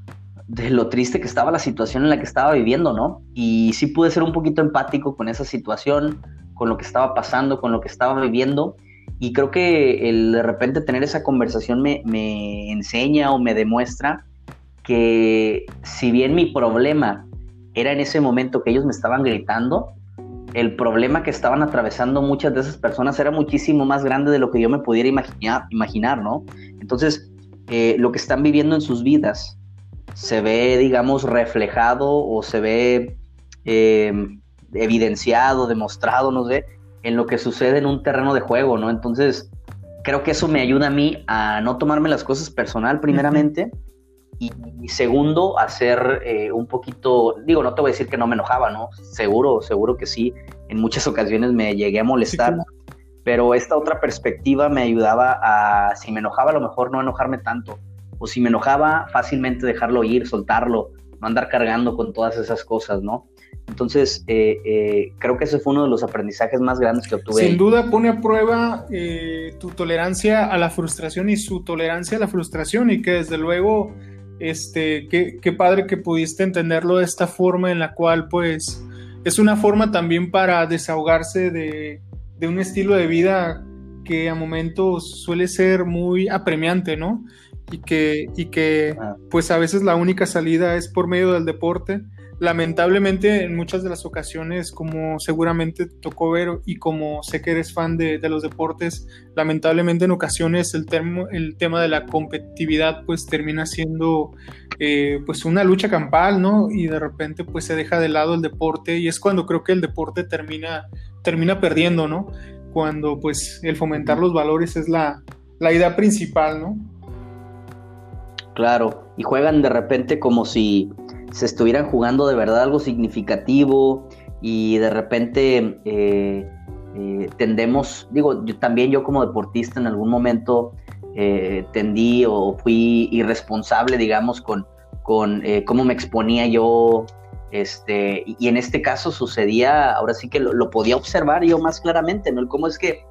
de 0.47 0.69
lo 0.69 0.89
triste 0.89 1.21
que 1.21 1.27
estaba 1.27 1.51
la 1.51 1.59
situación 1.59 2.03
en 2.03 2.09
la 2.09 2.17
que 2.17 2.25
estaba 2.25 2.53
viviendo, 2.53 2.93
¿no? 2.93 3.21
Y 3.33 3.71
sí 3.73 3.87
pude 3.87 4.11
ser 4.11 4.23
un 4.23 4.33
poquito 4.33 4.61
empático 4.61 5.15
con 5.15 5.29
esa 5.29 5.45
situación, 5.45 6.21
con 6.55 6.67
lo 6.67 6.77
que 6.77 6.85
estaba 6.85 7.13
pasando, 7.13 7.61
con 7.61 7.71
lo 7.71 7.79
que 7.79 7.87
estaba 7.87 8.19
viviendo. 8.19 8.75
Y 9.19 9.31
creo 9.31 9.51
que 9.51 10.09
el 10.09 10.33
de 10.33 10.43
repente 10.43 10.81
tener 10.81 11.03
esa 11.03 11.23
conversación 11.23 11.81
me, 11.81 12.01
me 12.05 12.71
enseña 12.71 13.31
o 13.31 13.39
me 13.39 13.53
demuestra 13.53 14.25
que 14.83 15.65
si 15.83 16.11
bien 16.11 16.35
mi 16.35 16.47
problema 16.47 17.28
era 17.73 17.91
en 17.91 17.99
ese 17.99 18.21
momento 18.21 18.63
que 18.63 18.71
ellos 18.71 18.85
me 18.85 18.91
estaban 18.91 19.23
gritando, 19.23 19.93
el 20.53 20.75
problema 20.75 21.23
que 21.23 21.29
estaban 21.29 21.61
atravesando 21.61 22.21
muchas 22.21 22.53
de 22.53 22.61
esas 22.61 22.77
personas 22.77 23.19
era 23.19 23.31
muchísimo 23.31 23.85
más 23.85 24.03
grande 24.03 24.31
de 24.31 24.39
lo 24.39 24.51
que 24.51 24.59
yo 24.59 24.69
me 24.69 24.79
pudiera 24.79 25.07
imaginar, 25.07 25.63
imaginar 25.69 26.21
¿no? 26.21 26.43
Entonces, 26.81 27.31
eh, 27.67 27.95
lo 27.99 28.11
que 28.11 28.17
están 28.17 28.41
viviendo 28.41 28.75
en 28.75 28.81
sus 28.81 29.03
vidas 29.03 29.57
se 30.15 30.41
ve, 30.41 30.77
digamos, 30.77 31.23
reflejado 31.23 32.25
o 32.25 32.41
se 32.41 32.59
ve 32.59 33.17
eh, 33.65 34.11
evidenciado, 34.73 35.67
demostrado, 35.67 36.31
no 36.31 36.45
sé, 36.45 36.65
en 37.03 37.15
lo 37.15 37.25
que 37.25 37.37
sucede 37.37 37.77
en 37.77 37.85
un 37.85 38.03
terreno 38.03 38.33
de 38.33 38.41
juego, 38.41 38.77
¿no? 38.77 38.89
Entonces, 38.89 39.51
creo 40.03 40.23
que 40.23 40.31
eso 40.31 40.47
me 40.47 40.61
ayuda 40.61 40.87
a 40.87 40.89
mí 40.89 41.23
a 41.27 41.61
no 41.61 41.77
tomarme 41.77 42.09
las 42.09 42.23
cosas 42.23 42.49
personal, 42.49 42.99
primeramente. 42.99 43.71
Y, 44.39 44.87
segundo, 44.87 45.59
hacer 45.59 46.21
eh, 46.23 46.49
un 46.51 46.65
poquito, 46.65 47.35
digo, 47.45 47.61
no 47.61 47.73
te 47.73 47.81
voy 47.81 47.89
a 47.89 47.91
decir 47.91 48.07
que 48.07 48.17
no 48.17 48.25
me 48.25 48.35
enojaba, 48.35 48.71
¿no? 48.71 48.89
Seguro, 48.93 49.61
seguro 49.61 49.97
que 49.97 50.05
sí. 50.05 50.33
En 50.69 50.79
muchas 50.79 51.07
ocasiones 51.07 51.51
me 51.51 51.75
llegué 51.75 51.99
a 51.99 52.05
molestar, 52.05 52.55
pero 53.25 53.53
esta 53.53 53.75
otra 53.75 53.99
perspectiva 53.99 54.69
me 54.69 54.83
ayudaba 54.83 55.39
a, 55.43 55.93
si 55.97 56.13
me 56.13 56.21
enojaba, 56.21 56.51
a 56.51 56.53
lo 56.53 56.61
mejor 56.61 56.89
no 56.89 57.01
enojarme 57.01 57.39
tanto. 57.39 57.79
O 58.17 58.27
si 58.27 58.39
me 58.39 58.47
enojaba, 58.47 59.07
fácilmente 59.11 59.65
dejarlo 59.65 60.05
ir, 60.05 60.25
soltarlo, 60.25 60.91
no 61.19 61.27
andar 61.27 61.49
cargando 61.49 61.97
con 61.97 62.13
todas 62.13 62.37
esas 62.37 62.63
cosas, 62.63 63.01
¿no? 63.01 63.27
Entonces, 63.67 64.23
eh, 64.27 64.57
eh, 64.65 65.13
creo 65.19 65.37
que 65.37 65.43
ese 65.43 65.59
fue 65.59 65.73
uno 65.73 65.83
de 65.83 65.89
los 65.89 66.01
aprendizajes 66.01 66.61
más 66.61 66.79
grandes 66.79 67.07
que 67.07 67.15
obtuve. 67.15 67.43
Sin 67.45 67.57
duda 67.57 67.89
pone 67.91 68.07
a 68.07 68.21
prueba 68.21 68.85
tu 69.59 69.69
tolerancia 69.71 70.45
a 70.45 70.57
la 70.57 70.69
frustración 70.69 71.29
y 71.29 71.35
su 71.35 71.63
tolerancia 71.63 72.17
a 72.17 72.21
la 72.21 72.27
frustración 72.27 72.89
y 72.89 73.01
que 73.01 73.11
desde 73.11 73.37
luego 73.37 73.93
este, 74.39 75.07
qué, 75.07 75.53
padre 75.53 75.85
que 75.87 75.97
pudiste 75.97 76.43
entenderlo 76.43 76.97
de 76.97 77.05
esta 77.05 77.27
forma 77.27 77.71
en 77.71 77.79
la 77.79 77.93
cual 77.93 78.27
pues 78.29 78.83
es 79.23 79.39
una 79.39 79.55
forma 79.55 79.91
también 79.91 80.31
para 80.31 80.65
desahogarse 80.65 81.51
de, 81.51 82.01
un 82.47 82.59
estilo 82.59 82.95
de 82.95 83.07
vida 83.07 83.63
que 84.05 84.29
a 84.29 84.35
momentos 84.35 85.21
suele 85.23 85.47
ser 85.47 85.85
muy 85.85 86.29
apremiante, 86.29 86.97
¿no? 86.97 87.23
Y 87.71 87.79
que, 87.79 88.27
y 88.35 88.45
que 88.45 88.95
ah. 88.99 89.15
pues 89.29 89.51
a 89.51 89.57
veces 89.57 89.83
la 89.83 89.95
única 89.95 90.25
salida 90.25 90.75
es 90.75 90.87
por 90.87 91.07
medio 91.07 91.33
del 91.33 91.45
deporte 91.45 92.01
lamentablemente 92.39 93.43
en 93.43 93.55
muchas 93.55 93.83
de 93.83 93.89
las 93.89 94.05
ocasiones, 94.05 94.71
como 94.71 95.19
seguramente 95.19 95.87
tocó 95.87 96.31
ver 96.31 96.59
y 96.65 96.77
como 96.77 97.21
sé 97.21 97.41
que 97.41 97.51
eres 97.51 97.73
fan 97.73 97.97
de, 97.97 98.19
los 98.29 98.41
deportes, 98.41 99.07
lamentablemente 99.35 100.05
en 100.05 100.11
ocasiones 100.11 100.73
el, 100.73 100.85
el 101.31 101.57
tema 101.57 101.81
de 101.81 101.89
la 101.89 102.05
competitividad 102.05 103.03
pues 103.05 103.25
termina 103.25 103.65
siendo 103.65 104.31
eh, 104.79 105.21
pues 105.25 105.43
una 105.43 105.63
lucha 105.65 105.89
campal, 105.89 106.41
¿no? 106.41 106.69
Y 106.71 106.87
de 106.87 106.99
repente 106.99 107.43
pues 107.43 107.65
se 107.65 107.75
deja 107.75 107.99
de 107.99 108.07
lado 108.07 108.35
el 108.35 108.41
deporte 108.41 108.97
y 108.97 109.09
es 109.09 109.19
cuando 109.19 109.45
creo 109.45 109.63
que 109.63 109.73
el 109.73 109.81
deporte 109.81 110.23
termina, 110.23 110.87
termina 111.23 111.59
perdiendo, 111.59 112.07
¿no? 112.07 112.31
Cuando 112.71 113.19
pues 113.19 113.59
el 113.63 113.75
fomentar 113.75 114.17
los 114.17 114.33
valores 114.33 114.77
es 114.77 114.87
la, 114.87 115.21
la 115.59 115.73
idea 115.73 115.97
principal, 115.97 116.61
¿no? 116.61 116.77
Claro, 118.55 119.13
y 119.17 119.23
juegan 119.23 119.61
de 119.61 119.69
repente 119.69 120.19
como 120.19 120.45
si 120.45 120.89
se 121.31 121.45
estuvieran 121.45 121.85
jugando 121.85 122.27
de 122.27 122.35
verdad 122.35 122.63
algo 122.63 122.79
significativo 122.79 124.07
y 124.41 124.77
de 124.77 124.89
repente 124.89 125.79
eh, 125.85 126.49
eh, 126.95 127.29
tendemos, 127.37 128.07
digo, 128.11 128.45
yo 128.45 128.57
también 128.57 128.91
yo 128.91 129.03
como 129.03 129.25
deportista 129.25 129.79
en 129.79 129.87
algún 129.87 130.09
momento 130.09 130.73
eh, 131.15 131.65
tendí 131.73 132.25
o 132.25 132.57
fui 132.57 133.09
irresponsable, 133.11 133.97
digamos, 133.97 134.41
con, 134.41 134.65
con 135.03 135.43
cómo 135.65 135.83
me 135.83 135.93
exponía 135.93 136.47
yo 136.47 137.05
Este, 137.51 138.23
y, 138.25 138.47
en 138.47 138.57
este 138.57 138.79
caso 138.81 139.11
sucedía, 139.11 139.91
ahora 139.93 140.13
sí 140.13 140.29
que 140.29 140.39
lo, 140.39 140.69
podía 140.69 140.95
observar 140.95 141.43
yo 141.43 141.57
más 141.57 141.81
claramente, 141.81 142.31
¿no? 142.31 142.47
cómo 142.47 142.67
es 142.67 142.77
que 142.77 143.03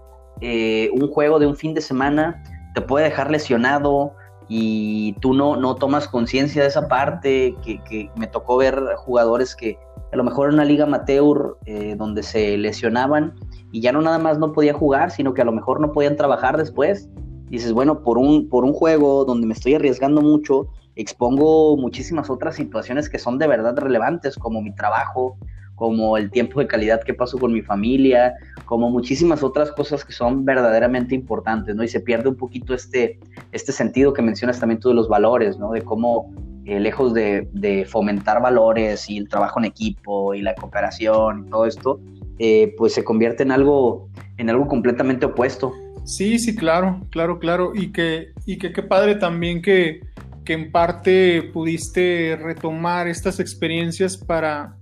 un 0.92 1.08
juego 1.08 1.40
de 1.40 1.46
un 1.46 1.56
fin 1.56 1.74
de 1.74 1.80
semana 1.80 2.40
te 2.74 2.80
puede 2.80 3.06
dejar 3.06 3.30
lesionado 3.30 4.14
y 4.48 5.12
tú 5.20 5.34
no, 5.34 5.56
no 5.56 5.74
tomas 5.74 6.08
conciencia 6.08 6.62
de 6.62 6.68
esa 6.68 6.88
parte, 6.88 7.54
que, 7.62 8.10
me 8.16 8.26
tocó 8.26 8.56
ver 8.56 8.82
jugadores 8.96 9.54
que 9.54 9.78
a 10.12 10.16
lo 10.16 10.24
mejor 10.24 10.48
en 10.48 10.54
una 10.54 10.64
liga 10.64 10.84
amateur 10.84 11.58
eh, 11.66 11.94
donde 11.96 12.22
se 12.22 12.56
lesionaban 12.56 13.34
y 13.72 13.82
ya 13.82 13.92
no 13.92 14.00
nada 14.00 14.18
más 14.18 14.38
no 14.38 14.52
podía 14.52 14.72
jugar, 14.72 15.10
sino 15.10 15.34
que 15.34 15.42
a 15.42 15.44
lo 15.44 15.52
mejor 15.52 15.80
no 15.80 15.92
podían 15.92 16.16
trabajar 16.16 16.56
después. 16.56 17.08
Dices, 17.50 17.72
bueno, 17.72 18.02
por 18.02 18.16
un, 18.16 18.48
por 18.48 18.64
un 18.64 18.72
juego 18.72 19.24
donde 19.26 19.46
me 19.46 19.52
estoy 19.52 19.74
arriesgando 19.74 20.22
mucho, 20.22 20.68
expongo 20.96 21.76
muchísimas 21.76 22.30
otras 22.30 22.56
situaciones 22.56 23.08
que 23.08 23.18
son 23.18 23.38
de 23.38 23.46
verdad 23.46 23.76
relevantes, 23.76 24.36
como 24.36 24.62
mi 24.62 24.74
trabajo, 24.74 25.36
como 25.78 26.16
el 26.16 26.30
tiempo 26.30 26.58
de 26.58 26.66
calidad 26.66 27.02
que 27.04 27.14
paso 27.14 27.38
con 27.38 27.52
mi 27.52 27.62
familia, 27.62 28.34
como 28.64 28.90
muchísimas 28.90 29.44
otras 29.44 29.70
cosas 29.70 30.04
que 30.04 30.12
son 30.12 30.44
verdaderamente 30.44 31.14
importantes, 31.14 31.76
¿no? 31.76 31.84
Y 31.84 31.88
se 31.88 32.00
pierde 32.00 32.28
un 32.28 32.34
poquito 32.34 32.74
este, 32.74 33.20
este 33.52 33.70
sentido 33.70 34.12
que 34.12 34.20
mencionas 34.20 34.58
también 34.58 34.80
tú 34.80 34.88
de 34.88 34.96
los 34.96 35.08
valores, 35.08 35.56
¿no? 35.56 35.70
De 35.70 35.82
cómo 35.82 36.34
eh, 36.64 36.80
lejos 36.80 37.14
de, 37.14 37.48
de, 37.52 37.84
fomentar 37.84 38.42
valores 38.42 39.08
y 39.08 39.18
el 39.18 39.28
trabajo 39.28 39.60
en 39.60 39.66
equipo 39.66 40.34
y 40.34 40.42
la 40.42 40.56
cooperación 40.56 41.46
y 41.46 41.50
todo 41.50 41.64
esto, 41.64 42.00
eh, 42.40 42.74
pues 42.76 42.92
se 42.92 43.04
convierte 43.04 43.44
en 43.44 43.52
algo, 43.52 44.08
en 44.36 44.50
algo 44.50 44.66
completamente 44.66 45.26
opuesto. 45.26 45.72
Sí, 46.04 46.40
sí, 46.40 46.56
claro, 46.56 47.00
claro, 47.10 47.38
claro. 47.38 47.70
Y 47.72 47.92
que, 47.92 48.32
y 48.46 48.58
que 48.58 48.72
qué 48.72 48.82
padre 48.82 49.14
también 49.14 49.62
que, 49.62 50.00
que 50.44 50.54
en 50.54 50.72
parte 50.72 51.50
pudiste 51.52 52.36
retomar 52.42 53.06
estas 53.06 53.38
experiencias 53.38 54.16
para, 54.16 54.77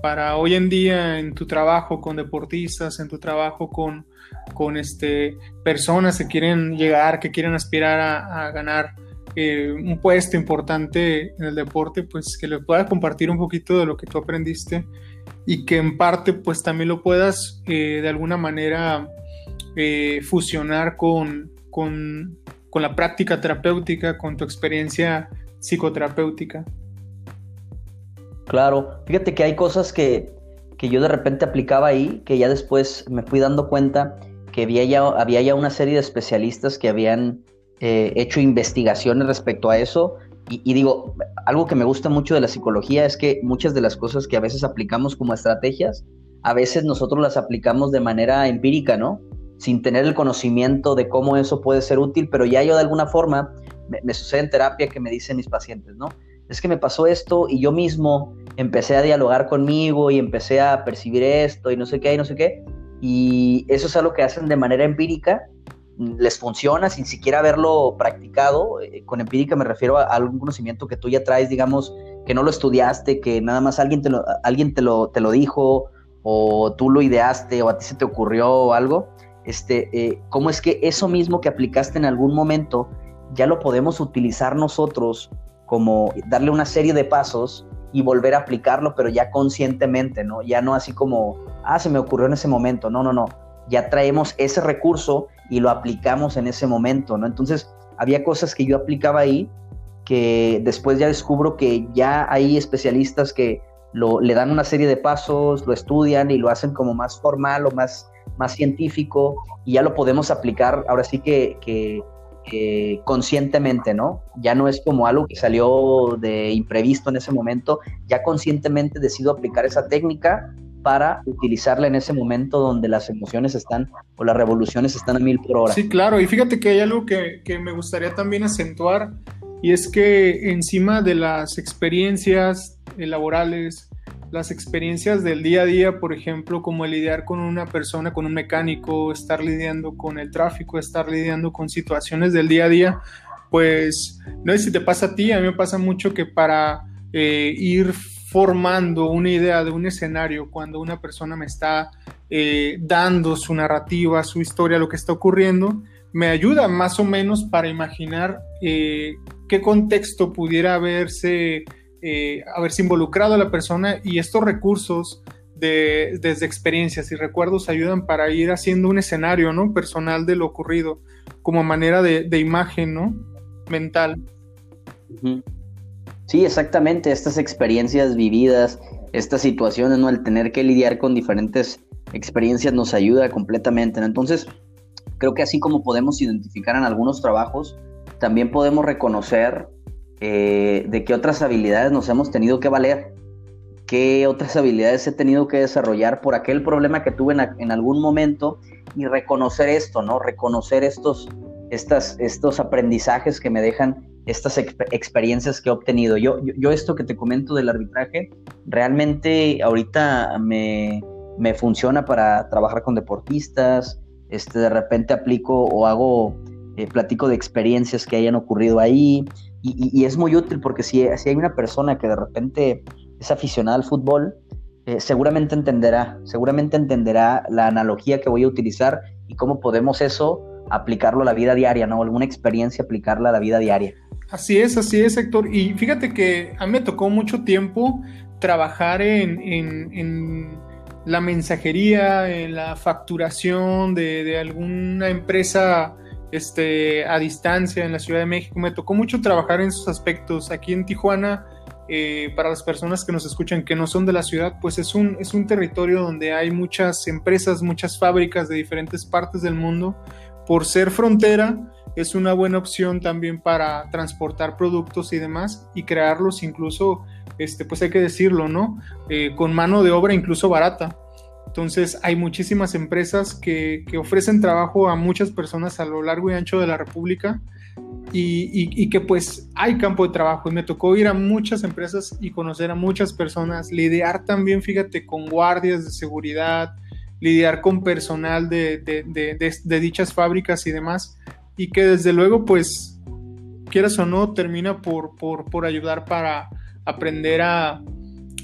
para 0.00 0.36
hoy 0.36 0.54
en 0.54 0.68
día 0.68 1.18
en 1.18 1.34
tu 1.34 1.46
trabajo 1.46 2.00
con 2.00 2.16
deportistas, 2.16 3.00
en 3.00 3.08
tu 3.08 3.18
trabajo 3.18 3.68
con, 3.70 4.06
con 4.54 4.76
este, 4.76 5.36
personas 5.64 6.18
que 6.18 6.26
quieren 6.26 6.76
llegar, 6.76 7.20
que 7.20 7.30
quieren 7.30 7.54
aspirar 7.54 8.00
a, 8.00 8.50
ganar 8.50 8.94
eh, 9.34 9.72
un 9.72 9.98
puesto 10.00 10.36
importante 10.36 11.34
en 11.38 11.44
el 11.44 11.54
deporte, 11.54 12.02
pues 12.02 12.36
que 12.38 12.48
le 12.48 12.60
puedas 12.60 12.86
compartir 12.86 13.30
un 13.30 13.38
poquito 13.38 13.78
de 13.78 13.86
lo 13.86 13.96
que 13.96 14.06
tú 14.06 14.18
aprendiste 14.18 14.86
y 15.46 15.64
que 15.64 15.78
en 15.78 15.96
parte 15.96 16.32
pues 16.32 16.62
también 16.62 16.88
lo 16.88 17.02
puedas 17.02 17.62
eh, 17.66 18.00
de 18.02 18.08
alguna 18.08 18.36
manera 18.36 19.08
eh, 19.76 20.20
fusionar 20.22 20.96
con, 20.96 21.50
con, 21.70 22.38
con 22.70 22.82
la 22.82 22.94
práctica 22.94 23.40
terapéutica, 23.40 24.18
con 24.18 24.36
tu 24.36 24.44
experiencia 24.44 25.28
psicoterapéutica. 25.60 26.64
Claro, 28.48 29.02
fíjate 29.06 29.34
que 29.34 29.44
hay 29.44 29.56
cosas 29.56 29.92
que, 29.92 30.34
yo 30.78 31.00
de 31.00 31.08
repente 31.08 31.44
aplicaba 31.44 31.88
ahí, 31.88 32.22
que 32.24 32.38
ya 32.38 32.48
después 32.48 33.04
me 33.10 33.22
fui 33.22 33.40
dando 33.40 33.68
cuenta 33.68 34.16
que 34.52 34.62
había 34.62 34.84
ya, 34.84 35.06
había 35.06 35.42
ya 35.42 35.54
una 35.54 35.70
serie 35.70 35.94
de 35.94 36.00
especialistas 36.00 36.78
que 36.78 36.88
habían 36.88 37.44
eh, 37.80 38.12
hecho 38.16 38.40
investigaciones 38.40 39.26
respecto 39.26 39.70
a 39.70 39.78
eso. 39.78 40.16
Y, 40.50 40.62
y, 40.64 40.72
digo, 40.72 41.14
algo 41.46 41.66
que 41.66 41.74
me 41.74 41.84
gusta 41.84 42.08
mucho 42.08 42.34
de 42.34 42.40
la 42.40 42.48
psicología 42.48 43.04
es 43.04 43.16
que 43.16 43.40
muchas 43.42 43.74
de 43.74 43.82
las 43.82 43.96
cosas 43.96 44.26
que 44.26 44.36
a 44.36 44.40
veces 44.40 44.64
aplicamos 44.64 45.14
como 45.14 45.34
estrategias, 45.34 46.04
a 46.42 46.54
veces 46.54 46.84
nosotros 46.84 47.20
las 47.20 47.36
aplicamos 47.36 47.92
de 47.92 48.00
manera 48.00 48.48
empírica, 48.48 48.96
¿no? 48.96 49.20
sin 49.58 49.82
tener 49.82 50.04
el 50.06 50.14
conocimiento 50.14 50.94
de 50.94 51.08
cómo 51.08 51.36
eso 51.36 51.60
puede 51.60 51.82
ser 51.82 51.98
útil, 51.98 52.28
pero 52.30 52.46
ya 52.46 52.62
yo 52.62 52.74
de 52.74 52.80
alguna 52.80 53.06
forma, 53.06 53.52
me, 53.88 54.14
sucede 54.14 54.40
en 54.40 54.50
terapia 54.50 54.88
que 54.88 55.00
me 55.00 55.10
dicen 55.10 55.36
mis 55.36 55.48
pacientes, 55.48 55.96
¿no? 55.96 56.08
Es 56.48 56.60
que 56.60 56.68
me 56.68 56.78
pasó 56.78 57.06
esto 57.06 57.46
y 57.48 57.60
yo 57.60 57.72
mismo 57.72 58.34
empecé 58.56 58.96
a 58.96 59.02
dialogar 59.02 59.46
conmigo 59.48 60.10
y 60.10 60.18
empecé 60.18 60.60
a 60.60 60.84
percibir 60.84 61.22
esto 61.22 61.70
y 61.70 61.76
no 61.76 61.86
sé 61.86 62.00
qué 62.00 62.14
y 62.14 62.16
no 62.16 62.24
sé 62.24 62.34
qué. 62.34 62.64
Y 63.00 63.66
eso 63.68 63.86
es 63.86 63.96
algo 63.96 64.12
que 64.12 64.22
hacen 64.22 64.48
de 64.48 64.56
manera 64.56 64.84
empírica, 64.84 65.48
les 65.98 66.38
funciona 66.38 66.90
sin 66.90 67.06
siquiera 67.06 67.40
haberlo 67.40 67.96
practicado. 67.98 68.80
Eh, 68.80 69.02
con 69.04 69.20
empírica 69.20 69.56
me 69.56 69.64
refiero 69.64 69.98
a 69.98 70.04
algún 70.04 70.38
conocimiento 70.38 70.86
que 70.86 70.96
tú 70.96 71.08
ya 71.08 71.22
traes, 71.22 71.48
digamos, 71.48 71.94
que 72.26 72.34
no 72.34 72.42
lo 72.42 72.50
estudiaste, 72.50 73.20
que 73.20 73.40
nada 73.40 73.60
más 73.60 73.78
alguien 73.78 74.02
te 74.02 74.10
lo, 74.10 74.24
alguien 74.42 74.74
te 74.74 74.82
lo, 74.82 75.08
te 75.10 75.20
lo 75.20 75.30
dijo 75.30 75.90
o 76.22 76.72
tú 76.74 76.90
lo 76.90 77.02
ideaste 77.02 77.62
o 77.62 77.68
a 77.68 77.78
ti 77.78 77.84
se 77.84 77.94
te 77.94 78.04
ocurrió 78.04 78.50
o 78.50 78.72
algo 78.72 79.08
este, 79.48 79.88
eh, 79.94 80.20
cómo 80.28 80.50
es 80.50 80.60
que 80.60 80.78
eso 80.82 81.08
mismo 81.08 81.40
que 81.40 81.48
aplicaste 81.48 81.96
en 81.96 82.04
algún 82.04 82.34
momento 82.34 82.86
ya 83.32 83.46
lo 83.46 83.58
podemos 83.60 83.98
utilizar 83.98 84.54
nosotros 84.54 85.30
como 85.68 86.12
darle 86.26 86.50
una 86.50 86.64
serie 86.64 86.92
de 86.92 87.04
pasos 87.04 87.64
y 87.92 88.02
volver 88.02 88.34
a 88.34 88.38
aplicarlo, 88.38 88.96
pero 88.96 89.08
ya 89.08 89.30
conscientemente, 89.30 90.24
¿no? 90.24 90.42
Ya 90.42 90.60
no 90.60 90.74
así 90.74 90.92
como, 90.92 91.36
ah, 91.64 91.78
se 91.78 91.88
me 91.88 92.00
ocurrió 92.00 92.26
en 92.26 92.32
ese 92.32 92.48
momento, 92.48 92.90
no, 92.90 93.04
no, 93.04 93.12
no, 93.12 93.26
ya 93.68 93.88
traemos 93.88 94.34
ese 94.38 94.60
recurso 94.60 95.28
y 95.48 95.60
lo 95.60 95.70
aplicamos 95.70 96.36
en 96.36 96.48
ese 96.48 96.66
momento, 96.66 97.16
¿no? 97.16 97.26
Entonces, 97.26 97.72
había 97.98 98.24
cosas 98.24 98.54
que 98.54 98.66
yo 98.66 98.76
aplicaba 98.76 99.20
ahí 99.20 99.48
que 100.04 100.60
después 100.64 100.98
ya 100.98 101.06
descubro 101.06 101.56
que 101.56 101.86
ya 101.92 102.26
hay 102.32 102.56
especialistas 102.56 103.32
que 103.32 103.62
lo, 103.92 104.20
le 104.20 104.34
dan 104.34 104.50
una 104.50 104.64
serie 104.64 104.86
de 104.86 104.96
pasos, 104.96 105.66
lo 105.66 105.72
estudian 105.72 106.30
y 106.30 106.38
lo 106.38 106.48
hacen 106.48 106.72
como 106.72 106.94
más 106.94 107.20
formal 107.20 107.66
o 107.66 107.70
más 107.70 108.10
más 108.38 108.52
científico 108.52 109.36
y 109.64 109.74
ya 109.74 109.82
lo 109.82 109.94
podemos 109.94 110.30
aplicar 110.30 110.84
ahora 110.88 111.04
sí 111.04 111.18
que, 111.18 112.02
conscientemente, 113.04 113.94
¿no? 113.94 114.22
Ya 114.40 114.54
no 114.54 114.68
es 114.68 114.82
como 114.84 115.06
algo 115.06 115.26
que 115.26 115.36
salió 115.36 116.16
de 116.18 116.50
imprevisto 116.52 117.10
en 117.10 117.16
ese 117.16 117.32
momento, 117.32 117.80
ya 118.06 118.22
conscientemente 118.22 119.00
decido 119.00 119.32
aplicar 119.32 119.66
esa 119.66 119.88
técnica 119.88 120.54
para 120.82 121.22
utilizarla 121.26 121.86
en 121.86 121.96
ese 121.96 122.12
momento 122.12 122.60
donde 122.60 122.88
las 122.88 123.10
emociones 123.10 123.54
están 123.54 123.90
o 124.16 124.24
las 124.24 124.36
revoluciones 124.36 124.94
están 124.94 125.16
a 125.16 125.18
mil 125.18 125.38
por 125.40 125.58
hora. 125.58 125.74
Sí, 125.74 125.88
claro, 125.88 126.20
y 126.20 126.26
fíjate 126.26 126.60
que 126.60 126.70
hay 126.70 126.80
algo 126.80 127.04
que, 127.04 127.42
que 127.44 127.58
me 127.58 127.72
gustaría 127.72 128.14
también 128.14 128.44
acentuar 128.44 129.12
y 129.62 129.72
es 129.72 129.90
que 129.90 130.50
encima 130.50 131.02
de 131.02 131.16
las 131.16 131.58
experiencias 131.58 132.78
laborales, 132.96 133.87
las 134.30 134.50
experiencias 134.50 135.22
del 135.22 135.42
día 135.42 135.62
a 135.62 135.64
día, 135.64 136.00
por 136.00 136.12
ejemplo, 136.12 136.62
como 136.62 136.86
lidiar 136.86 137.24
con 137.24 137.38
una 137.40 137.66
persona, 137.66 138.12
con 138.12 138.26
un 138.26 138.34
mecánico, 138.34 139.12
estar 139.12 139.42
lidiando 139.42 139.96
con 139.96 140.18
el 140.18 140.30
tráfico, 140.30 140.78
estar 140.78 141.08
lidiando 141.10 141.52
con 141.52 141.68
situaciones 141.68 142.32
del 142.32 142.48
día 142.48 142.66
a 142.66 142.68
día, 142.68 143.00
pues 143.50 144.18
no 144.44 144.52
sé 144.52 144.58
si 144.58 144.72
te 144.72 144.80
pasa 144.80 145.06
a 145.06 145.14
ti, 145.14 145.32
a 145.32 145.40
mí 145.40 145.46
me 145.46 145.52
pasa 145.52 145.78
mucho 145.78 146.12
que 146.12 146.26
para 146.26 146.84
eh, 147.12 147.54
ir 147.56 147.92
formando 147.92 149.10
una 149.10 149.30
idea 149.30 149.64
de 149.64 149.70
un 149.70 149.86
escenario 149.86 150.50
cuando 150.50 150.80
una 150.80 151.00
persona 151.00 151.34
me 151.34 151.46
está 151.46 151.90
eh, 152.28 152.76
dando 152.80 153.36
su 153.36 153.54
narrativa, 153.54 154.22
su 154.22 154.42
historia, 154.42 154.78
lo 154.78 154.88
que 154.88 154.96
está 154.96 155.12
ocurriendo, 155.12 155.82
me 156.12 156.28
ayuda 156.28 156.68
más 156.68 157.00
o 157.00 157.04
menos 157.04 157.44
para 157.44 157.68
imaginar 157.68 158.40
eh, 158.60 159.14
qué 159.48 159.62
contexto 159.62 160.32
pudiera 160.32 160.74
haberse 160.74 161.64
eh, 162.02 162.44
haberse 162.54 162.82
involucrado 162.82 163.34
a 163.34 163.38
la 163.38 163.50
persona 163.50 164.00
y 164.04 164.18
estos 164.18 164.42
recursos 164.44 165.22
de, 165.56 166.18
desde 166.20 166.46
experiencias 166.46 167.10
y 167.10 167.16
recuerdos 167.16 167.68
ayudan 167.68 168.06
para 168.06 168.30
ir 168.30 168.50
haciendo 168.52 168.88
un 168.88 168.98
escenario 168.98 169.52
¿no? 169.52 169.72
personal 169.72 170.24
de 170.24 170.36
lo 170.36 170.46
ocurrido 170.46 171.00
como 171.42 171.64
manera 171.64 172.02
de, 172.02 172.38
imagen 172.38 172.94
¿no? 172.94 173.14
mental. 173.68 174.22
Sí, 176.26 176.44
exactamente, 176.44 177.10
estas 177.10 177.38
experiencias 177.38 178.14
vividas, 178.14 178.78
estas 179.12 179.40
situaciones, 179.40 179.98
¿no? 179.98 180.10
El 180.10 180.22
tener 180.22 180.52
que 180.52 180.62
lidiar 180.62 180.98
con 180.98 181.14
diferentes 181.14 181.80
experiencias 182.12 182.74
nos 182.74 182.92
ayuda 182.92 183.30
completamente. 183.30 184.00
Entonces, 184.00 184.46
creo 185.16 185.32
que 185.34 185.42
así 185.42 185.58
como 185.58 185.82
podemos 185.82 186.20
identificar 186.20 186.76
en 186.76 186.84
algunos 186.84 187.22
trabajos, 187.22 187.78
también 188.18 188.50
podemos 188.50 188.84
reconocer 188.84 189.68
eh, 190.20 190.86
de 190.88 191.04
qué 191.04 191.14
otras 191.14 191.42
habilidades 191.42 191.92
nos 191.92 192.08
hemos 192.08 192.30
tenido 192.30 192.60
que 192.60 192.68
valer, 192.68 193.14
qué 193.86 194.26
otras 194.26 194.56
habilidades 194.56 195.06
he 195.06 195.12
tenido 195.12 195.48
que 195.48 195.58
desarrollar 195.58 196.20
por 196.20 196.34
aquel 196.34 196.62
problema 196.62 197.02
que 197.02 197.10
tuve 197.10 197.34
en, 197.34 197.70
algún 197.70 198.00
momento 198.00 198.60
y 198.94 199.06
reconocer 199.06 199.68
esto, 199.68 200.02
¿no? 200.02 200.18
Reconocer 200.18 200.84
estos, 200.84 201.28
estas, 201.70 202.16
estos 202.18 202.60
aprendizajes 202.60 203.40
que 203.40 203.50
me 203.50 203.62
dejan 203.62 204.06
estas 204.26 204.58
experiencias 204.58 205.60
que 205.60 205.70
he 205.70 205.72
obtenido. 205.72 206.18
Yo, 206.18 206.38
yo, 206.42 206.70
esto 206.70 206.94
que 206.94 207.02
te 207.02 207.16
comento 207.16 207.54
del 207.54 207.70
arbitraje, 207.70 208.30
realmente 208.66 209.62
ahorita 209.62 210.38
me, 210.38 211.02
me 211.38 211.54
funciona 211.54 212.04
para 212.04 212.48
trabajar 212.50 212.82
con 212.82 212.94
deportistas, 212.94 213.98
este, 214.28 214.58
de 214.58 214.68
repente 214.68 215.14
aplico 215.14 215.64
o 215.64 215.86
hago, 215.86 216.36
eh, 216.78 216.86
platico 216.86 217.28
de 217.28 217.34
experiencias 217.34 218.06
que 218.06 218.16
hayan 218.16 218.34
ocurrido 218.34 218.78
ahí, 218.78 219.24
y, 219.60 220.04
es 220.04 220.16
muy 220.16 220.36
útil 220.36 220.60
porque 220.60 220.84
si, 220.84 221.04
si, 221.16 221.28
hay 221.28 221.34
una 221.34 221.54
persona 221.54 221.98
que 221.98 222.06
de 222.06 222.14
repente 222.14 222.84
es 223.18 223.30
aficionada 223.30 223.76
al 223.76 223.82
fútbol, 223.82 224.34
eh, 224.86 225.00
seguramente 225.00 225.54
entenderá, 225.54 226.18
seguramente 226.22 226.76
entenderá 226.76 227.42
la 227.50 227.66
analogía 227.66 228.20
que 228.20 228.30
voy 228.30 228.44
a 228.44 228.48
utilizar 228.48 229.00
y 229.26 229.34
cómo 229.34 229.58
podemos 229.58 230.00
eso 230.00 230.40
aplicarlo 230.70 231.22
a 231.22 231.24
la 231.24 231.34
vida 231.34 231.54
diaria, 231.54 231.86
¿no? 231.86 232.00
Alguna 232.00 232.24
experiencia 232.24 232.84
aplicarla 232.84 233.30
a 233.30 233.32
la 233.32 233.40
vida 233.40 233.58
diaria. 233.58 233.94
Así 234.30 234.58
es, 234.58 234.76
así 234.76 235.00
es, 235.00 235.16
Héctor. 235.16 235.54
Y 235.54 235.74
fíjate 235.74 236.14
que 236.14 236.54
a 236.58 236.66
mí 236.66 236.72
me 236.72 236.80
tocó 236.80 237.10
mucho 237.10 237.42
tiempo 237.42 238.00
trabajar 238.38 239.02
en, 239.02 240.58
la 241.04 241.20
mensajería, 241.20 242.30
en 242.30 242.54
la 242.54 242.76
facturación 242.76 243.94
de, 243.94 244.38
alguna 244.38 245.08
empresa 245.08 245.96
este, 246.32 247.06
a 247.06 247.18
distancia 247.18 247.84
en 247.84 247.92
la 247.92 247.98
Ciudad 247.98 248.20
de 248.20 248.26
México. 248.26 248.58
Me 248.58 248.70
tocó 248.70 248.94
mucho 248.94 249.20
trabajar 249.20 249.60
en 249.60 249.68
esos 249.68 249.88
aspectos. 249.88 250.50
Aquí 250.50 250.72
en 250.72 250.84
Tijuana, 250.84 251.46
eh, 251.88 252.32
para 252.36 252.50
las 252.50 252.62
personas 252.62 253.04
que 253.04 253.12
nos 253.12 253.24
escuchan 253.24 253.64
que 253.64 253.74
no 253.74 253.86
son 253.86 254.04
de 254.04 254.12
la 254.12 254.22
ciudad, 254.22 254.58
pues 254.60 254.78
es 254.78 254.94
un, 254.94 255.16
es 255.20 255.32
un 255.34 255.46
territorio 255.46 256.02
donde 256.02 256.32
hay 256.32 256.50
muchas 256.50 257.06
empresas, 257.08 257.62
muchas 257.62 257.98
fábricas 257.98 258.48
de 258.48 258.56
diferentes 258.56 259.06
partes 259.06 259.42
del 259.42 259.54
mundo. 259.54 259.96
Por 260.46 260.64
ser 260.64 260.90
frontera, 260.90 261.58
es 261.96 262.14
una 262.14 262.32
buena 262.32 262.58
opción 262.58 263.00
también 263.00 263.40
para 263.40 263.90
transportar 263.90 264.56
productos 264.56 265.12
y 265.12 265.18
demás 265.18 265.68
y 265.74 265.82
crearlos 265.82 266.42
incluso, 266.42 267.04
este, 267.38 267.64
pues 267.64 267.82
hay 267.82 267.90
que 267.90 268.00
decirlo, 268.00 268.48
¿no? 268.48 268.78
Eh, 269.08 269.34
con 269.34 269.54
mano 269.54 269.82
de 269.82 269.90
obra 269.90 270.14
incluso 270.14 270.48
barata. 270.48 270.96
Entonces 271.58 271.98
hay 272.04 272.14
muchísimas 272.14 272.76
empresas 272.76 273.34
que, 273.34 273.84
ofrecen 273.98 274.40
trabajo 274.40 274.88
a 274.88 274.94
muchas 274.94 275.32
personas 275.32 275.80
a 275.80 275.84
lo 275.84 276.04
largo 276.04 276.30
y 276.30 276.34
ancho 276.34 276.60
de 276.60 276.68
la 276.68 276.76
República 276.76 277.40
y, 278.12 278.88
que 278.88 279.00
pues 279.00 279.50
hay 279.56 279.76
campo 279.76 280.06
de 280.06 280.12
trabajo. 280.12 280.48
Y 280.48 280.52
me 280.52 280.62
tocó 280.62 280.96
ir 280.96 281.08
a 281.08 281.14
muchas 281.14 281.64
empresas 281.64 282.16
y 282.20 282.30
conocer 282.30 282.70
a 282.70 282.76
muchas 282.76 283.12
personas, 283.12 283.72
lidiar 283.72 284.24
también, 284.24 284.62
fíjate, 284.62 285.04
con 285.04 285.26
guardias 285.26 285.84
de 285.84 285.90
seguridad, 285.90 286.76
lidiar 287.18 287.60
con 287.60 287.82
personal 287.82 288.48
de, 288.48 289.64
dichas 289.64 290.14
fábricas 290.14 290.64
y 290.64 290.70
demás. 290.70 291.18
Y 291.56 291.72
que 291.72 291.84
desde 291.84 292.12
luego 292.12 292.44
pues 292.44 293.00
quieras 293.68 293.98
o 293.98 294.06
no 294.06 294.32
termina 294.32 294.80
por, 294.80 295.16
por, 295.16 295.66
ayudar 295.66 296.04
para 296.04 296.50
aprender 296.84 297.42
a, 297.42 297.82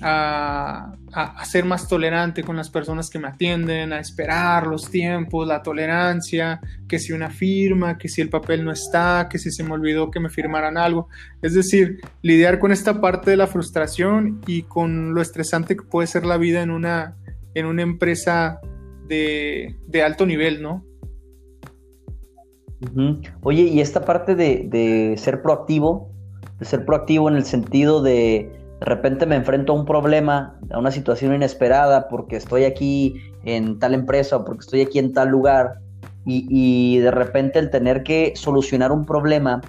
a, 0.01 0.95
ser 1.45 1.65
más 1.65 1.89
tolerante 1.89 2.43
con 2.43 2.57
las 2.57 2.71
personas 2.71 3.11
que 3.11 3.19
me 3.19 3.29
atienden, 3.29 3.93
a 3.93 4.01
esperar 4.01 4.67
los 4.67 4.91
tiempos, 4.91 5.47
la 5.47 5.63
tolerancia, 5.63 6.61
que 6.89 6.99
si 6.99 7.13
una 7.13 7.31
firma, 7.31 7.99
que 7.99 8.09
si 8.09 8.21
el 8.21 8.29
papel 8.29 8.65
no 8.65 8.73
está, 8.73 9.29
que 9.31 9.39
si 9.39 9.51
se 9.51 9.63
me 9.63 9.73
olvidó 9.73 10.11
que 10.11 10.21
me 10.21 10.31
firmaran 10.31 10.77
algo. 10.77 11.09
Es 11.43 11.55
decir, 11.55 12.01
lidiar 12.23 12.59
con 12.59 12.73
esta 12.73 13.01
parte 13.01 13.31
de 13.31 13.37
la 13.37 13.47
frustración 13.47 14.41
y 14.47 14.63
con 14.63 15.15
lo 15.15 15.23
estresante 15.23 15.77
que 15.77 15.83
puede 15.83 16.07
ser 16.07 16.25
la 16.27 16.37
vida 16.37 16.63
en 16.63 16.71
una, 16.71 17.17
en 17.55 17.67
una 17.67 17.83
empresa 17.83 18.61
de, 19.07 19.77
de 19.87 20.03
alto 20.03 20.27
nivel, 20.27 20.63
¿no? 20.63 20.85
Oye, 23.43 23.63
y 23.63 23.81
esta 23.81 24.05
parte 24.05 24.35
de, 24.35 25.15
ser 25.17 25.43
proactivo, 25.43 26.11
de 26.59 26.65
ser 26.65 26.85
proactivo 26.85 27.29
en 27.29 27.37
el 27.37 27.45
sentido 27.45 28.03
de 28.03 28.51
de 28.81 28.87
repente 28.87 29.27
me 29.27 29.37
enfrento 29.37 29.73
a 29.73 29.77
un 29.77 29.85
problema, 29.85 30.59
a 30.71 30.79
una 30.79 30.91
situación 30.91 31.35
inesperada, 31.35 32.09
porque 32.09 32.37
estoy 32.37 32.65
aquí 32.65 33.15
en 33.45 33.79
tal 33.79 33.95
empresa 33.95 34.37
o 34.37 34.45
porque 34.45 34.61
estoy 34.61 34.81
aquí 34.83 34.99
en 34.99 35.13
tal 35.13 35.29
lugar, 35.29 35.81
y, 36.27 36.47
y 36.49 36.99
de 37.01 37.11
repente 37.11 37.59
el 37.59 37.71
tener 37.71 38.03
que 38.03 38.33
solucionar 38.35 38.93
un 38.93 39.05
problema 39.05 39.61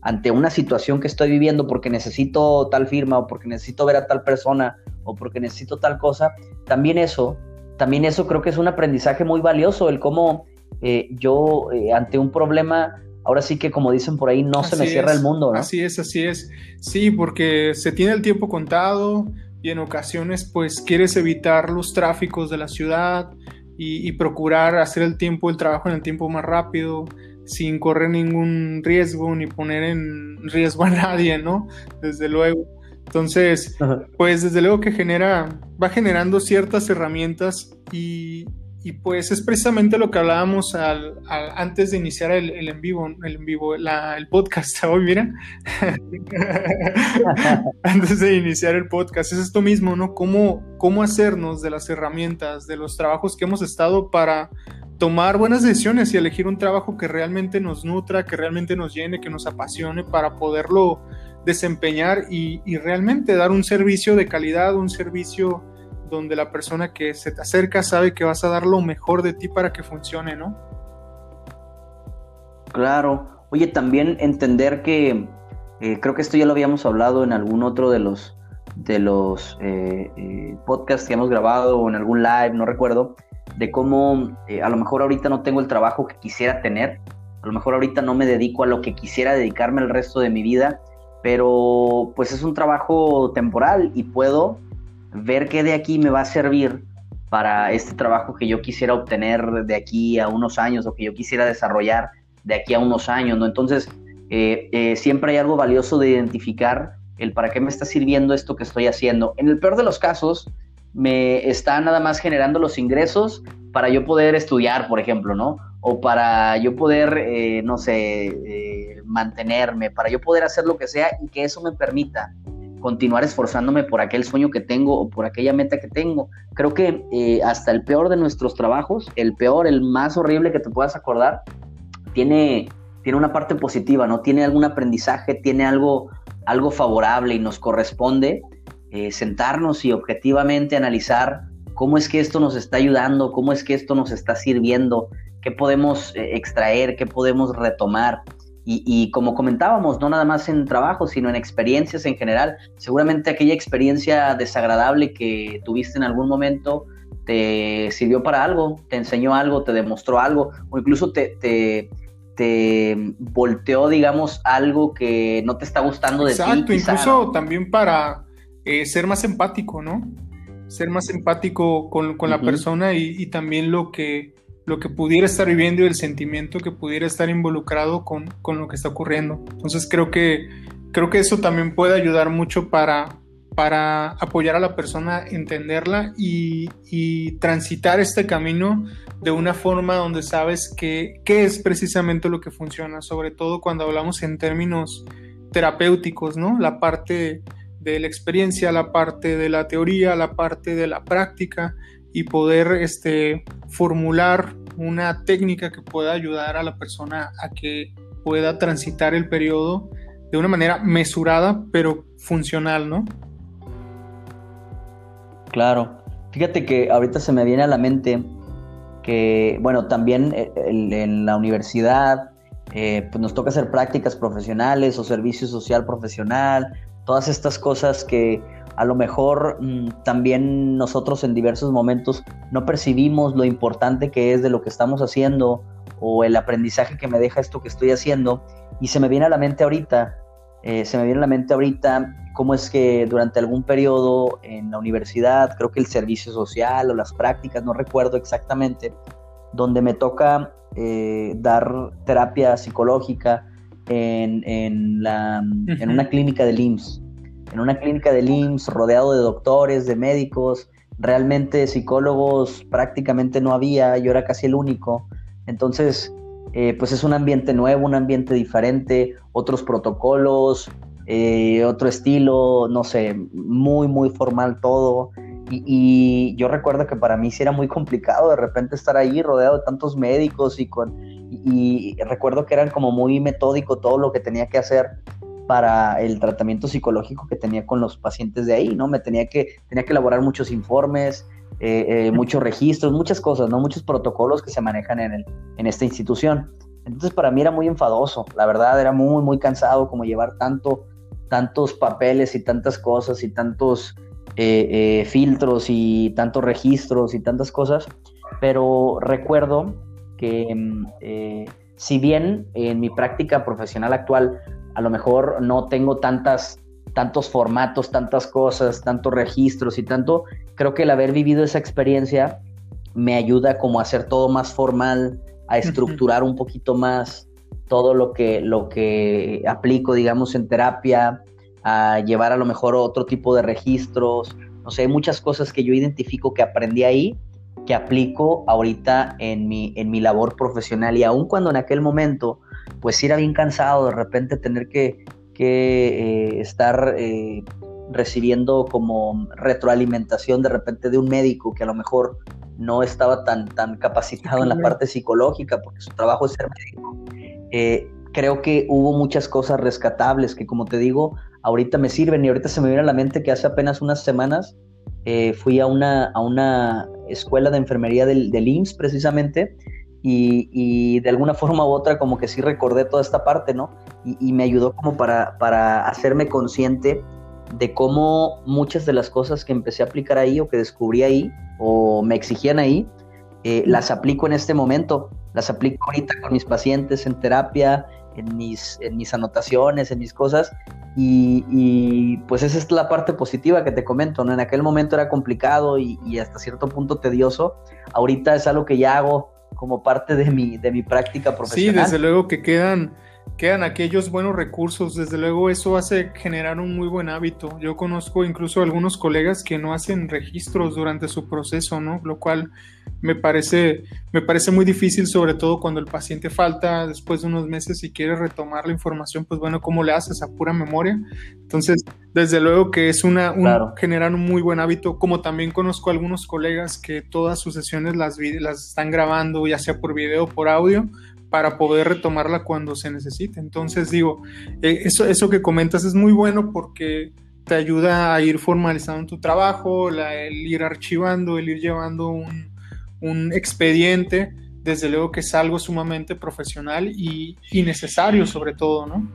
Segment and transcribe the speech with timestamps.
[0.00, 4.06] ante una situación que estoy viviendo porque necesito tal firma o porque necesito ver a
[4.06, 6.32] tal persona o porque necesito tal cosa,
[6.64, 7.36] también eso,
[7.76, 10.46] también eso creo que es un aprendizaje muy valioso, el cómo
[10.82, 14.74] eh, yo eh, ante un problema, ahora sí que como dicen por ahí, no se
[14.74, 15.58] me cierra el mundo, ¿no?
[15.58, 16.50] Así es, así es.
[16.80, 19.26] Sí, porque se tiene el tiempo contado
[19.60, 23.30] y en ocasiones pues quieres evitar los tráficos de la ciudad
[23.76, 27.04] y, procurar hacer el tiempo, el trabajo en el tiempo más rápido
[27.44, 31.68] sin correr ningún riesgo ni poner en riesgo a nadie, ¿no?
[32.00, 32.64] Desde luego.
[33.06, 33.76] Entonces,
[34.16, 38.46] pues desde luego que genera, va generando ciertas herramientas y,
[38.88, 43.36] y pues es precisamente lo que hablábamos al, antes de iniciar el, en vivo, el
[43.36, 45.30] en vivo, el podcast hoy, mira.
[47.82, 50.14] antes de iniciar el podcast, es esto mismo, ¿no?
[50.14, 54.48] ¿Cómo, cómo hacernos de las herramientas, de los trabajos que hemos estado para
[54.96, 59.20] tomar buenas decisiones y elegir un trabajo que realmente nos nutra, que realmente nos llene,
[59.20, 61.02] que nos apasione para poderlo
[61.44, 65.62] desempeñar y realmente dar un servicio de calidad, un servicio
[66.08, 69.32] donde la persona que se te acerca sabe que vas a dar lo mejor de
[69.32, 70.56] ti para que funcione, ¿no?
[72.72, 73.46] Claro.
[73.50, 75.28] Oye, también entender que
[75.80, 78.34] eh, creo que esto ya lo habíamos hablado en algún otro de los
[78.76, 83.16] de los eh, eh, podcasts que hemos grabado o en algún live, no recuerdo,
[83.56, 87.00] de cómo a lo mejor ahorita no tengo el trabajo que quisiera tener,
[87.42, 90.30] a lo mejor ahorita no me dedico a lo que quisiera dedicarme el resto de
[90.30, 90.80] mi vida,
[91.24, 94.58] pero pues es un trabajo temporal y puedo
[95.12, 96.84] ver qué de aquí me va a servir
[97.28, 101.14] para este trabajo que yo quisiera obtener de aquí a unos años o que yo
[101.14, 102.10] quisiera desarrollar
[102.44, 103.46] de aquí a unos años, ¿no?
[103.46, 103.88] Entonces,
[104.30, 108.56] eh, eh, siempre hay algo valioso de identificar el para qué me está sirviendo esto
[108.56, 109.34] que estoy haciendo.
[109.36, 110.50] En el peor de los casos,
[110.94, 113.42] me está nada más generando los ingresos
[113.72, 115.58] para yo poder estudiar, por ejemplo, ¿no?
[115.80, 121.10] O para yo poder, eh, no sé, mantenerme, para yo poder hacer lo que sea
[121.22, 122.32] y que eso me permita
[122.80, 126.30] continuar esforzándome por aquel sueño que tengo o por aquella meta que tengo.
[126.54, 130.60] Creo que eh, hasta el peor de nuestros trabajos, el peor, el más horrible que
[130.60, 131.42] te puedas acordar,
[132.12, 132.68] tiene,
[133.02, 134.20] tiene una parte positiva, ¿no?
[134.20, 136.10] Tiene algún aprendizaje, tiene algo,
[136.46, 138.42] algo favorable y nos corresponde
[138.90, 141.42] eh, sentarnos y objetivamente analizar
[141.74, 145.10] cómo es que esto nos está ayudando, cómo es que esto nos está sirviendo,
[145.42, 148.22] qué podemos eh, extraer, qué podemos retomar.
[148.70, 152.58] Y, como comentábamos, no nada más en trabajo, sino en experiencias en general.
[152.76, 156.84] Seguramente aquella experiencia desagradable que tuviste en algún momento
[157.24, 161.38] te sirvió para algo, te enseñó algo, te demostró algo, o incluso te,
[162.36, 166.42] te, volteó, digamos, algo que no te está gustando de ti.
[166.42, 168.26] Exacto, incluso también para
[168.66, 170.06] eh, ser más empático, ¿no?
[170.66, 174.34] Ser más empático con, la persona y también lo que
[174.68, 178.76] lo que pudiera estar viviendo y el sentimiento que pudiera estar involucrado con, lo que
[178.76, 179.42] está ocurriendo.
[179.50, 180.48] Entonces creo que,
[180.92, 183.16] creo que eso también puede ayudar mucho para,
[183.54, 186.68] para apoyar a la persona, entenderla y,
[187.40, 188.84] transitar este camino
[189.22, 194.22] de una forma donde sabes qué es precisamente lo que funciona, sobre todo cuando hablamos
[194.22, 195.04] en términos
[195.52, 196.58] terapéuticos, ¿no?
[196.58, 197.42] La parte
[197.80, 201.74] de la experiencia, la parte de la teoría, la parte de la práctica
[202.18, 207.94] y poder este, formular una técnica que pueda ayudar a la persona a que
[208.24, 209.88] pueda transitar el periodo
[210.32, 213.04] de una manera mesurada pero funcional, ¿no?
[215.52, 216.02] Claro.
[216.32, 218.20] Fíjate que ahorita se me viene a la mente
[219.04, 222.30] que, bueno, también eh, en la universidad
[222.74, 226.66] eh, pues nos toca hacer prácticas profesionales o servicio social profesional,
[227.06, 228.42] todas estas cosas que
[228.78, 232.22] a lo mejor mm, también nosotros en diversos momentos
[232.52, 235.64] no percibimos lo importante que es de lo que estamos haciendo
[235.98, 238.40] o el aprendizaje que me deja esto que estoy haciendo.
[238.80, 240.16] Y se me viene a la mente ahorita,
[240.62, 244.70] eh, se me viene a la mente ahorita cómo es que durante algún periodo en
[244.70, 248.94] la universidad, creo que el servicio social o las prácticas, no recuerdo exactamente,
[249.54, 253.44] donde me toca eh, dar terapia psicológica
[253.88, 257.07] en, en, la, en una clínica de IMSS.
[257.52, 260.68] En una clínica de IMSS rodeado de doctores, de médicos,
[260.98, 265.06] realmente psicólogos prácticamente no había, yo era casi el único.
[265.46, 266.12] Entonces,
[266.52, 270.70] eh, pues es un ambiente nuevo, un ambiente diferente, otros protocolos,
[271.06, 275.10] eh, otro estilo, no sé, muy, muy formal todo.
[275.50, 279.56] Y, yo recuerdo que para mí sí era muy complicado de repente estar ahí rodeado
[279.56, 280.94] de tantos médicos y con
[281.30, 284.86] y, recuerdo que eran como muy metódico todo lo que tenía que hacer
[285.48, 288.86] para el tratamiento psicológico que tenía con los pacientes de ahí, ¿no?
[288.86, 291.26] Me tenía que, tenía que elaborar muchos informes,
[291.58, 293.58] eh, eh, muchos registros, muchas cosas, ¿no?
[293.58, 295.24] Muchos protocolos que se manejan en, el,
[295.56, 296.52] en esta institución.
[296.84, 300.86] Entonces para mí era muy enfadoso, la verdad era muy, muy cansado como llevar tanto,
[301.28, 303.96] tantos papeles y tantas cosas y tantos
[304.40, 307.88] eh, eh, filtros y tantos registros y tantas cosas,
[308.40, 309.74] pero recuerdo
[310.16, 311.44] que mm, eh,
[311.74, 314.40] si bien en mi práctica profesional actual
[314.78, 316.60] a lo mejor no tengo tantas
[316.94, 320.22] tantos formatos, tantas cosas, tantos registros y tanto,
[320.54, 322.40] creo que el haber vivido esa experiencia
[322.94, 327.28] me ayuda como a hacer todo más formal, a estructurar un poquito más
[327.66, 331.22] todo lo que, lo que aplico, digamos, en terapia,
[331.64, 334.36] a llevar a lo mejor otro tipo de registros.
[334.62, 337.18] No sé, hay muchas cosas que yo identifico que aprendí ahí,
[337.66, 340.96] que aplico ahorita en mi, en mi labor profesional.
[340.96, 342.40] Y aun cuando en aquel momento,
[342.80, 345.04] pues era bien cansado de repente tener que,
[345.34, 345.88] que
[346.36, 347.44] eh, estar eh,
[347.92, 352.18] recibiendo como retroalimentación de repente de un médico que a lo mejor
[352.58, 357.04] no estaba tan, tan capacitado en la parte psicológica, porque su trabajo es ser médico.
[357.52, 362.28] Eh, creo que hubo muchas cosas rescatables que, como te digo, ahorita me sirven y
[362.28, 364.56] ahorita se me viene a la mente que hace apenas unas semanas
[365.04, 369.56] eh, fui a una, a una escuela de enfermería del, del IMSS precisamente
[370.02, 373.70] y, de alguna forma u otra como que sí recordé toda esta parte, ¿no?
[374.04, 377.02] Y, me ayudó como para, para hacerme consciente
[377.56, 381.32] de cómo muchas de las cosas que empecé a aplicar ahí o que descubrí ahí
[381.58, 382.86] o me exigían ahí,
[383.44, 387.86] eh, las aplico en este momento, las aplico ahorita con mis pacientes en terapia,
[388.16, 390.52] en mis, en mis anotaciones, en mis cosas,
[391.00, 394.32] y, pues esa es la parte positiva que te comento, ¿no?
[394.32, 397.54] En aquel momento era complicado y, hasta cierto punto tedioso.
[397.92, 401.86] Ahorita es algo que ya hago como parte de mi, de mi práctica profesional.
[401.86, 402.92] Sí, desde luego que quedan,
[403.36, 404.94] quedan aquellos buenos recursos.
[404.94, 407.58] Desde luego eso hace generar un muy buen hábito.
[407.60, 412.00] Yo conozco incluso algunos colegas que no hacen registros durante su proceso, ¿no?
[412.04, 412.50] Lo cual
[413.00, 417.46] me parece, me parece muy difícil, sobre todo cuando el paciente falta después de unos
[417.46, 420.98] meses y quiere retomar la información, pues bueno, ¿cómo le haces a pura memoria?
[421.32, 425.90] Entonces, desde luego que es una, un, generar un muy buen hábito, como también conozco
[425.90, 430.28] algunos colegas que todas sus sesiones las, las están grabando, ya sea por video o
[430.28, 430.88] por audio,
[431.30, 433.40] para poder retomarla cuando se necesite.
[433.40, 434.22] Entonces, digo,
[434.62, 437.12] eh, eso, eso que comentas es muy bueno porque
[437.44, 442.50] te ayuda a ir formalizando tu trabajo, el ir archivando, el ir llevando un,
[443.00, 449.08] un expediente, desde luego que es algo sumamente profesional y, necesario sobre todo, ¿no?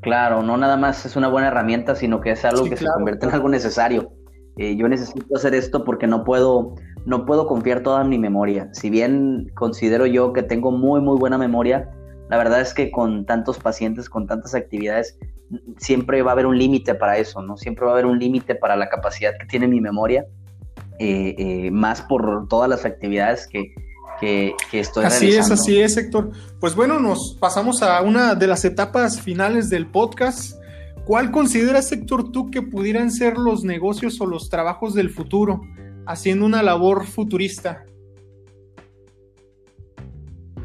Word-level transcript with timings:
Claro, 0.00 0.42
no 0.42 0.56
nada 0.56 0.76
más 0.76 1.04
es 1.04 1.16
una 1.16 1.28
buena 1.28 1.48
herramienta, 1.48 1.96
sino 1.96 2.20
que 2.20 2.30
es 2.30 2.44
algo 2.44 2.64
que 2.64 2.76
se 2.76 2.86
convierte 2.86 3.26
en 3.26 3.32
algo 3.32 3.48
necesario. 3.48 4.12
Eh, 4.56 4.76
yo 4.76 4.88
necesito 4.88 5.36
hacer 5.36 5.54
esto 5.54 5.84
porque 5.84 6.06
no 6.06 6.24
puedo, 6.24 6.74
no 7.08 7.24
puedo 7.24 7.46
confiar 7.46 7.82
toda 7.82 8.04
mi 8.04 8.18
memoria. 8.18 8.68
Si 8.74 8.90
bien 8.90 9.50
considero 9.54 10.04
yo 10.04 10.34
que 10.34 10.42
tengo 10.42 10.70
muy, 10.70 11.00
muy 11.00 11.18
buena 11.18 11.38
memoria, 11.38 11.88
la 12.28 12.36
verdad 12.36 12.60
es 12.60 12.74
que 12.74 12.90
con 12.90 13.24
tantos 13.24 13.58
pacientes, 13.58 14.10
con 14.10 14.26
tantas 14.26 14.54
actividades, 14.54 15.18
siempre 15.78 16.20
va 16.20 16.32
a 16.32 16.34
haber 16.34 16.44
un 16.44 16.58
límite 16.58 16.94
para 16.94 17.16
eso, 17.16 17.40
¿no? 17.40 17.56
Siempre 17.56 17.86
va 17.86 17.92
a 17.92 17.94
haber 17.94 18.04
un 18.04 18.18
límite 18.18 18.54
para 18.54 18.76
la 18.76 18.90
capacidad 18.90 19.32
que 19.40 19.46
tiene 19.46 19.66
mi 19.66 19.80
memoria 19.80 20.26
eh, 20.98 21.34
eh, 21.38 21.70
más 21.70 22.02
por 22.02 22.46
todas 22.46 22.68
las 22.68 22.84
actividades 22.84 23.48
que, 23.48 23.72
que, 24.20 24.54
estoy 24.72 25.06
así 25.06 25.30
es, 25.30 25.50
así 25.50 25.80
es, 25.80 25.96
Héctor. 25.96 26.30
Pues 26.60 26.74
bueno, 26.74 27.00
nos 27.00 27.38
pasamos 27.40 27.82
a 27.82 28.02
una 28.02 28.34
de 28.34 28.48
las 28.48 28.66
etapas 28.66 29.18
finales 29.18 29.70
del 29.70 29.86
podcast. 29.86 30.60
¿Cuál 31.06 31.30
consideras, 31.30 31.90
Héctor, 31.90 32.32
tú 32.32 32.50
que 32.50 32.60
pudieran 32.60 33.10
ser 33.10 33.38
los 33.38 33.64
negocios 33.64 34.20
o 34.20 34.26
los 34.26 34.50
trabajos 34.50 34.92
del 34.92 35.08
futuro, 35.08 35.62
haciendo 36.08 36.46
una 36.46 36.62
labor 36.62 37.06
futurista? 37.06 37.84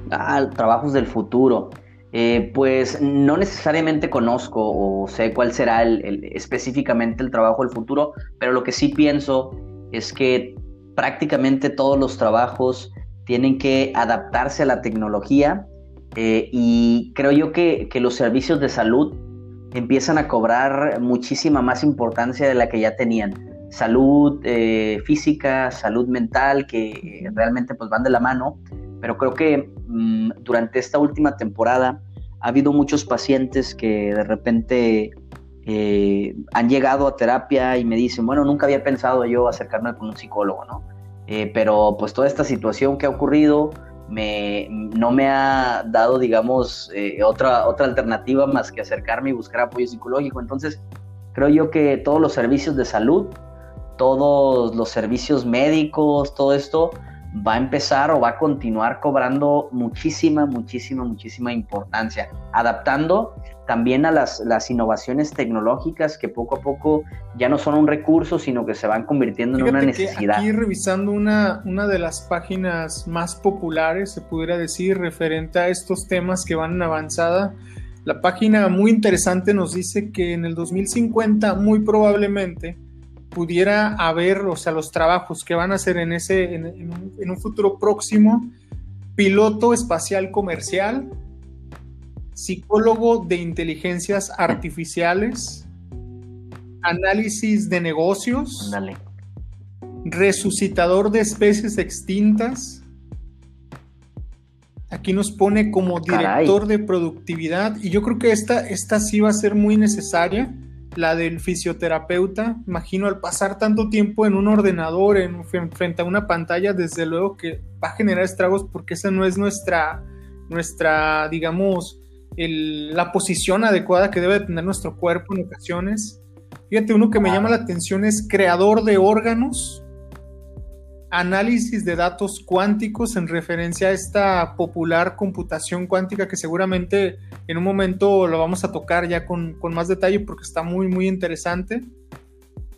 Ah, 0.10 0.50
trabajos 0.56 0.94
del 0.94 1.06
futuro. 1.06 1.70
Eh, 2.16 2.52
pues 2.54 3.02
no 3.02 3.38
necesariamente 3.38 4.10
conozco 4.10 4.62
o 4.62 5.08
sé 5.08 5.34
cuál 5.34 5.52
será 5.52 5.82
el, 5.82 6.30
específicamente 6.32 7.24
el 7.24 7.32
trabajo 7.32 7.64
del 7.64 7.72
futuro, 7.72 8.14
pero 8.38 8.52
lo 8.52 8.64
que 8.64 8.72
sí 8.72 8.90
pienso 8.90 9.52
es 9.92 10.14
que 10.14 10.56
prácticamente 10.96 11.72
todos 11.72 12.00
los 12.00 12.18
trabajos 12.18 12.92
tienen 13.26 13.58
que 13.58 13.92
adaptarse 13.96 14.62
a 14.62 14.68
la 14.68 14.82
tecnología 14.82 15.66
eh, 16.16 16.50
y 16.52 17.14
creo 17.16 17.32
yo 17.32 17.52
que, 17.52 17.90
los 17.96 18.14
servicios 18.14 18.60
de 18.60 18.70
salud 18.70 19.16
empiezan 19.74 20.20
a 20.20 20.28
cobrar 20.28 21.02
muchísima 21.02 21.64
más 21.64 21.84
importancia 21.84 22.48
de 22.48 22.54
la 22.54 22.70
que 22.70 22.80
ya 22.80 22.96
tenían. 22.96 23.53
Salud 23.74 24.40
eh, 24.44 25.02
física, 25.06 25.72
salud 25.72 26.08
mental, 26.08 26.68
que 26.68 27.30
realmente 27.34 27.76
pues 27.76 27.90
van 27.90 28.04
de 28.04 28.10
la 28.10 28.20
mano 28.20 28.60
pero 29.04 29.18
creo 29.18 29.34
que 29.34 29.70
mm, 29.88 30.32
durante 30.44 30.80
esta 30.80 30.98
última 30.98 31.36
temporada 31.36 32.02
ha 32.40 32.48
habido 32.48 32.72
muchos 32.72 33.04
pacientes 33.04 33.76
que 33.76 34.14
de 34.16 34.24
repente 34.24 35.12
eh, 35.66 36.34
han 36.54 36.70
llegado 36.70 37.06
a 37.06 37.18
terapia 37.18 37.78
y 37.78 37.84
me 37.84 37.98
dicen, 37.98 38.26
bueno, 38.26 38.46
nunca 38.46 38.66
había 38.66 38.82
pensado 38.82 39.26
yo 39.26 39.50
acercarme 39.50 39.94
con 39.96 40.08
un 40.08 40.16
psicólogo, 40.16 40.64
¿no? 40.64 40.84
Eh, 41.28 41.52
pero 41.54 41.98
pues 42.00 42.14
toda 42.14 42.28
esta 42.28 42.46
situación 42.46 42.98
que 42.98 43.06
ha 43.06 43.10
ocurrido 43.10 43.72
me, 44.08 44.70
no 44.72 45.12
me 45.12 45.28
ha 45.28 45.84
dado, 45.86 46.18
digamos, 46.18 46.90
eh, 46.96 47.22
otra, 47.26 47.68
otra 47.68 47.88
alternativa 47.88 48.48
más 48.48 48.72
que 48.72 48.80
acercarme 48.80 49.32
y 49.32 49.34
buscar 49.34 49.60
apoyo 49.60 49.86
psicológico. 49.86 50.40
Entonces, 50.40 50.82
creo 51.34 51.50
yo 51.50 51.70
que 51.70 51.98
todos 51.98 52.22
los 52.22 52.32
servicios 52.32 52.78
de 52.78 52.86
salud, 52.86 53.28
todos 54.04 54.76
los 54.76 54.90
servicios 54.90 55.46
médicos, 55.46 56.36
todo 56.36 56.54
esto, 56.54 56.92
va 57.48 57.54
a 57.54 57.58
empezar 57.58 58.12
o 58.12 58.20
va 58.20 58.32
a 58.32 58.38
continuar 58.38 59.00
cobrando 59.00 59.70
muchísima, 59.72 60.46
muchísima, 60.46 61.06
muchísima 61.06 61.54
importancia, 61.54 62.30
adaptando 62.52 63.34
también 63.66 64.06
a 64.06 64.12
las, 64.12 64.42
las 64.42 64.70
innovaciones 64.70 65.32
tecnológicas 65.32 66.18
que 66.18 66.28
poco 66.28 66.58
a 66.58 66.60
poco 66.60 67.04
ya 67.38 67.48
no 67.48 67.58
son 67.58 67.76
un 67.76 67.88
recurso, 67.88 68.40
sino 68.40 68.66
que 68.66 68.76
se 68.76 68.88
van 68.88 69.06
convirtiendo 69.06 69.58
en 69.58 69.64
una 69.64 69.82
necesidad. 69.82 70.40
aquí 70.40 70.52
revisando 70.52 71.14
una, 71.14 71.62
una 71.64 71.88
de 71.88 71.98
las 71.98 72.24
páginas 72.24 73.08
más 73.08 73.36
populares, 73.36 74.12
se 74.12 74.20
pudiera 74.20 74.58
decir, 74.58 74.98
referente 74.98 75.60
a 75.60 75.70
estos 75.70 76.10
temas 76.10 76.44
que 76.44 76.56
van 76.56 76.74
en 76.74 76.82
avanzada, 76.82 77.56
la 78.04 78.20
página 78.20 78.68
muy 78.68 78.92
interesante 78.92 79.54
nos 79.54 79.74
dice 79.74 80.12
que 80.12 80.34
en 80.34 80.44
el 80.44 80.56
2050 80.56 81.56
muy 81.56 81.80
probablemente 81.80 82.83
pudiera 83.34 83.96
haber, 83.96 84.40
o 84.40 84.56
sea, 84.56 84.72
los 84.72 84.92
trabajos 84.92 85.44
que 85.44 85.56
van 85.56 85.72
a 85.72 85.76
hacer 85.76 85.98
en, 85.98 86.14
ese, 86.14 86.56
en, 86.56 87.30
un, 87.30 87.38
futuro 87.38 87.78
próximo, 87.78 88.46
piloto 89.16 89.74
espacial 89.74 90.32
comercial, 90.32 91.10
psicólogo 92.34 93.26
de 93.26 93.38
inteligencias 93.38 94.32
artificiales, 94.38 95.66
análisis 96.82 97.70
de 97.70 97.82
negocios, 97.82 98.72
resucitador 100.06 101.12
de 101.12 101.22
especies 101.22 101.78
extintas. 101.78 102.84
Aquí 104.90 105.12
nos 105.12 105.32
pone 105.32 105.72
como 105.72 106.00
director 106.00 106.68
de 106.68 106.80
productividad 106.80 107.78
y 107.82 107.90
yo 107.90 108.04
creo 108.04 108.20
que 108.20 108.32
esta, 108.32 108.68
esta 108.68 109.00
sí 109.00 109.20
va 109.20 109.30
a 109.30 109.34
ser 109.34 109.56
muy 109.56 109.76
necesaria 109.76 110.54
la 110.96 111.16
del 111.16 111.40
fisioterapeuta, 111.40 112.58
imagino 112.68 113.08
al 113.08 113.20
pasar 113.20 113.58
tanto 113.58 113.90
tiempo 113.90 114.26
en 114.26 114.36
un 114.36 114.48
ordenador, 114.48 115.18
en, 115.18 115.44
frente 115.44 116.02
a 116.02 116.06
una 116.06 116.28
pantalla, 116.28 116.74
desde 116.74 117.06
luego 117.06 117.38
que 117.38 117.62
va 117.84 117.90
a 117.90 117.96
generar 117.96 118.24
estragos 118.24 118.66
porque 118.72 118.94
esa 118.94 119.12
no 119.12 119.26
es 119.26 119.38
nuestra, 119.38 120.04
nuestra 120.50 121.28
digamos, 121.30 122.00
la 122.36 123.12
posición 123.12 123.64
adecuada 123.64 124.10
que 124.10 124.22
debe 124.22 124.42
tener 124.42 124.64
nuestro 124.64 124.98
cuerpo 124.98 125.36
en 125.36 125.46
ocasiones. 125.46 126.22
Fíjate, 126.70 126.94
uno 126.94 127.10
que 127.10 127.20
me 127.20 127.30
llama 127.30 127.50
la 127.50 127.58
atención 127.58 128.06
es 128.06 128.28
creador 128.28 128.84
de 128.84 128.98
órganos, 128.98 129.83
análisis 131.14 131.86
de 131.86 131.96
datos 131.96 132.42
cuánticos 132.44 133.16
en 133.18 133.28
referencia 133.28 133.90
a 133.90 133.92
esta 133.92 134.56
popular 134.56 135.16
computación 135.16 135.86
cuántica 135.86 136.28
que 136.28 136.36
seguramente 136.36 137.20
en 137.48 137.58
un 137.58 137.64
momento 137.64 138.26
lo 138.26 138.40
vamos 138.40 138.64
a 138.64 138.72
tocar 138.72 139.08
ya 139.08 139.24
con, 139.24 139.56
más 139.62 139.88
detalle 139.88 140.20
porque 140.22 140.42
está 140.42 140.64
muy, 140.64 140.88
muy 140.88 141.08
interesante. 141.08 141.84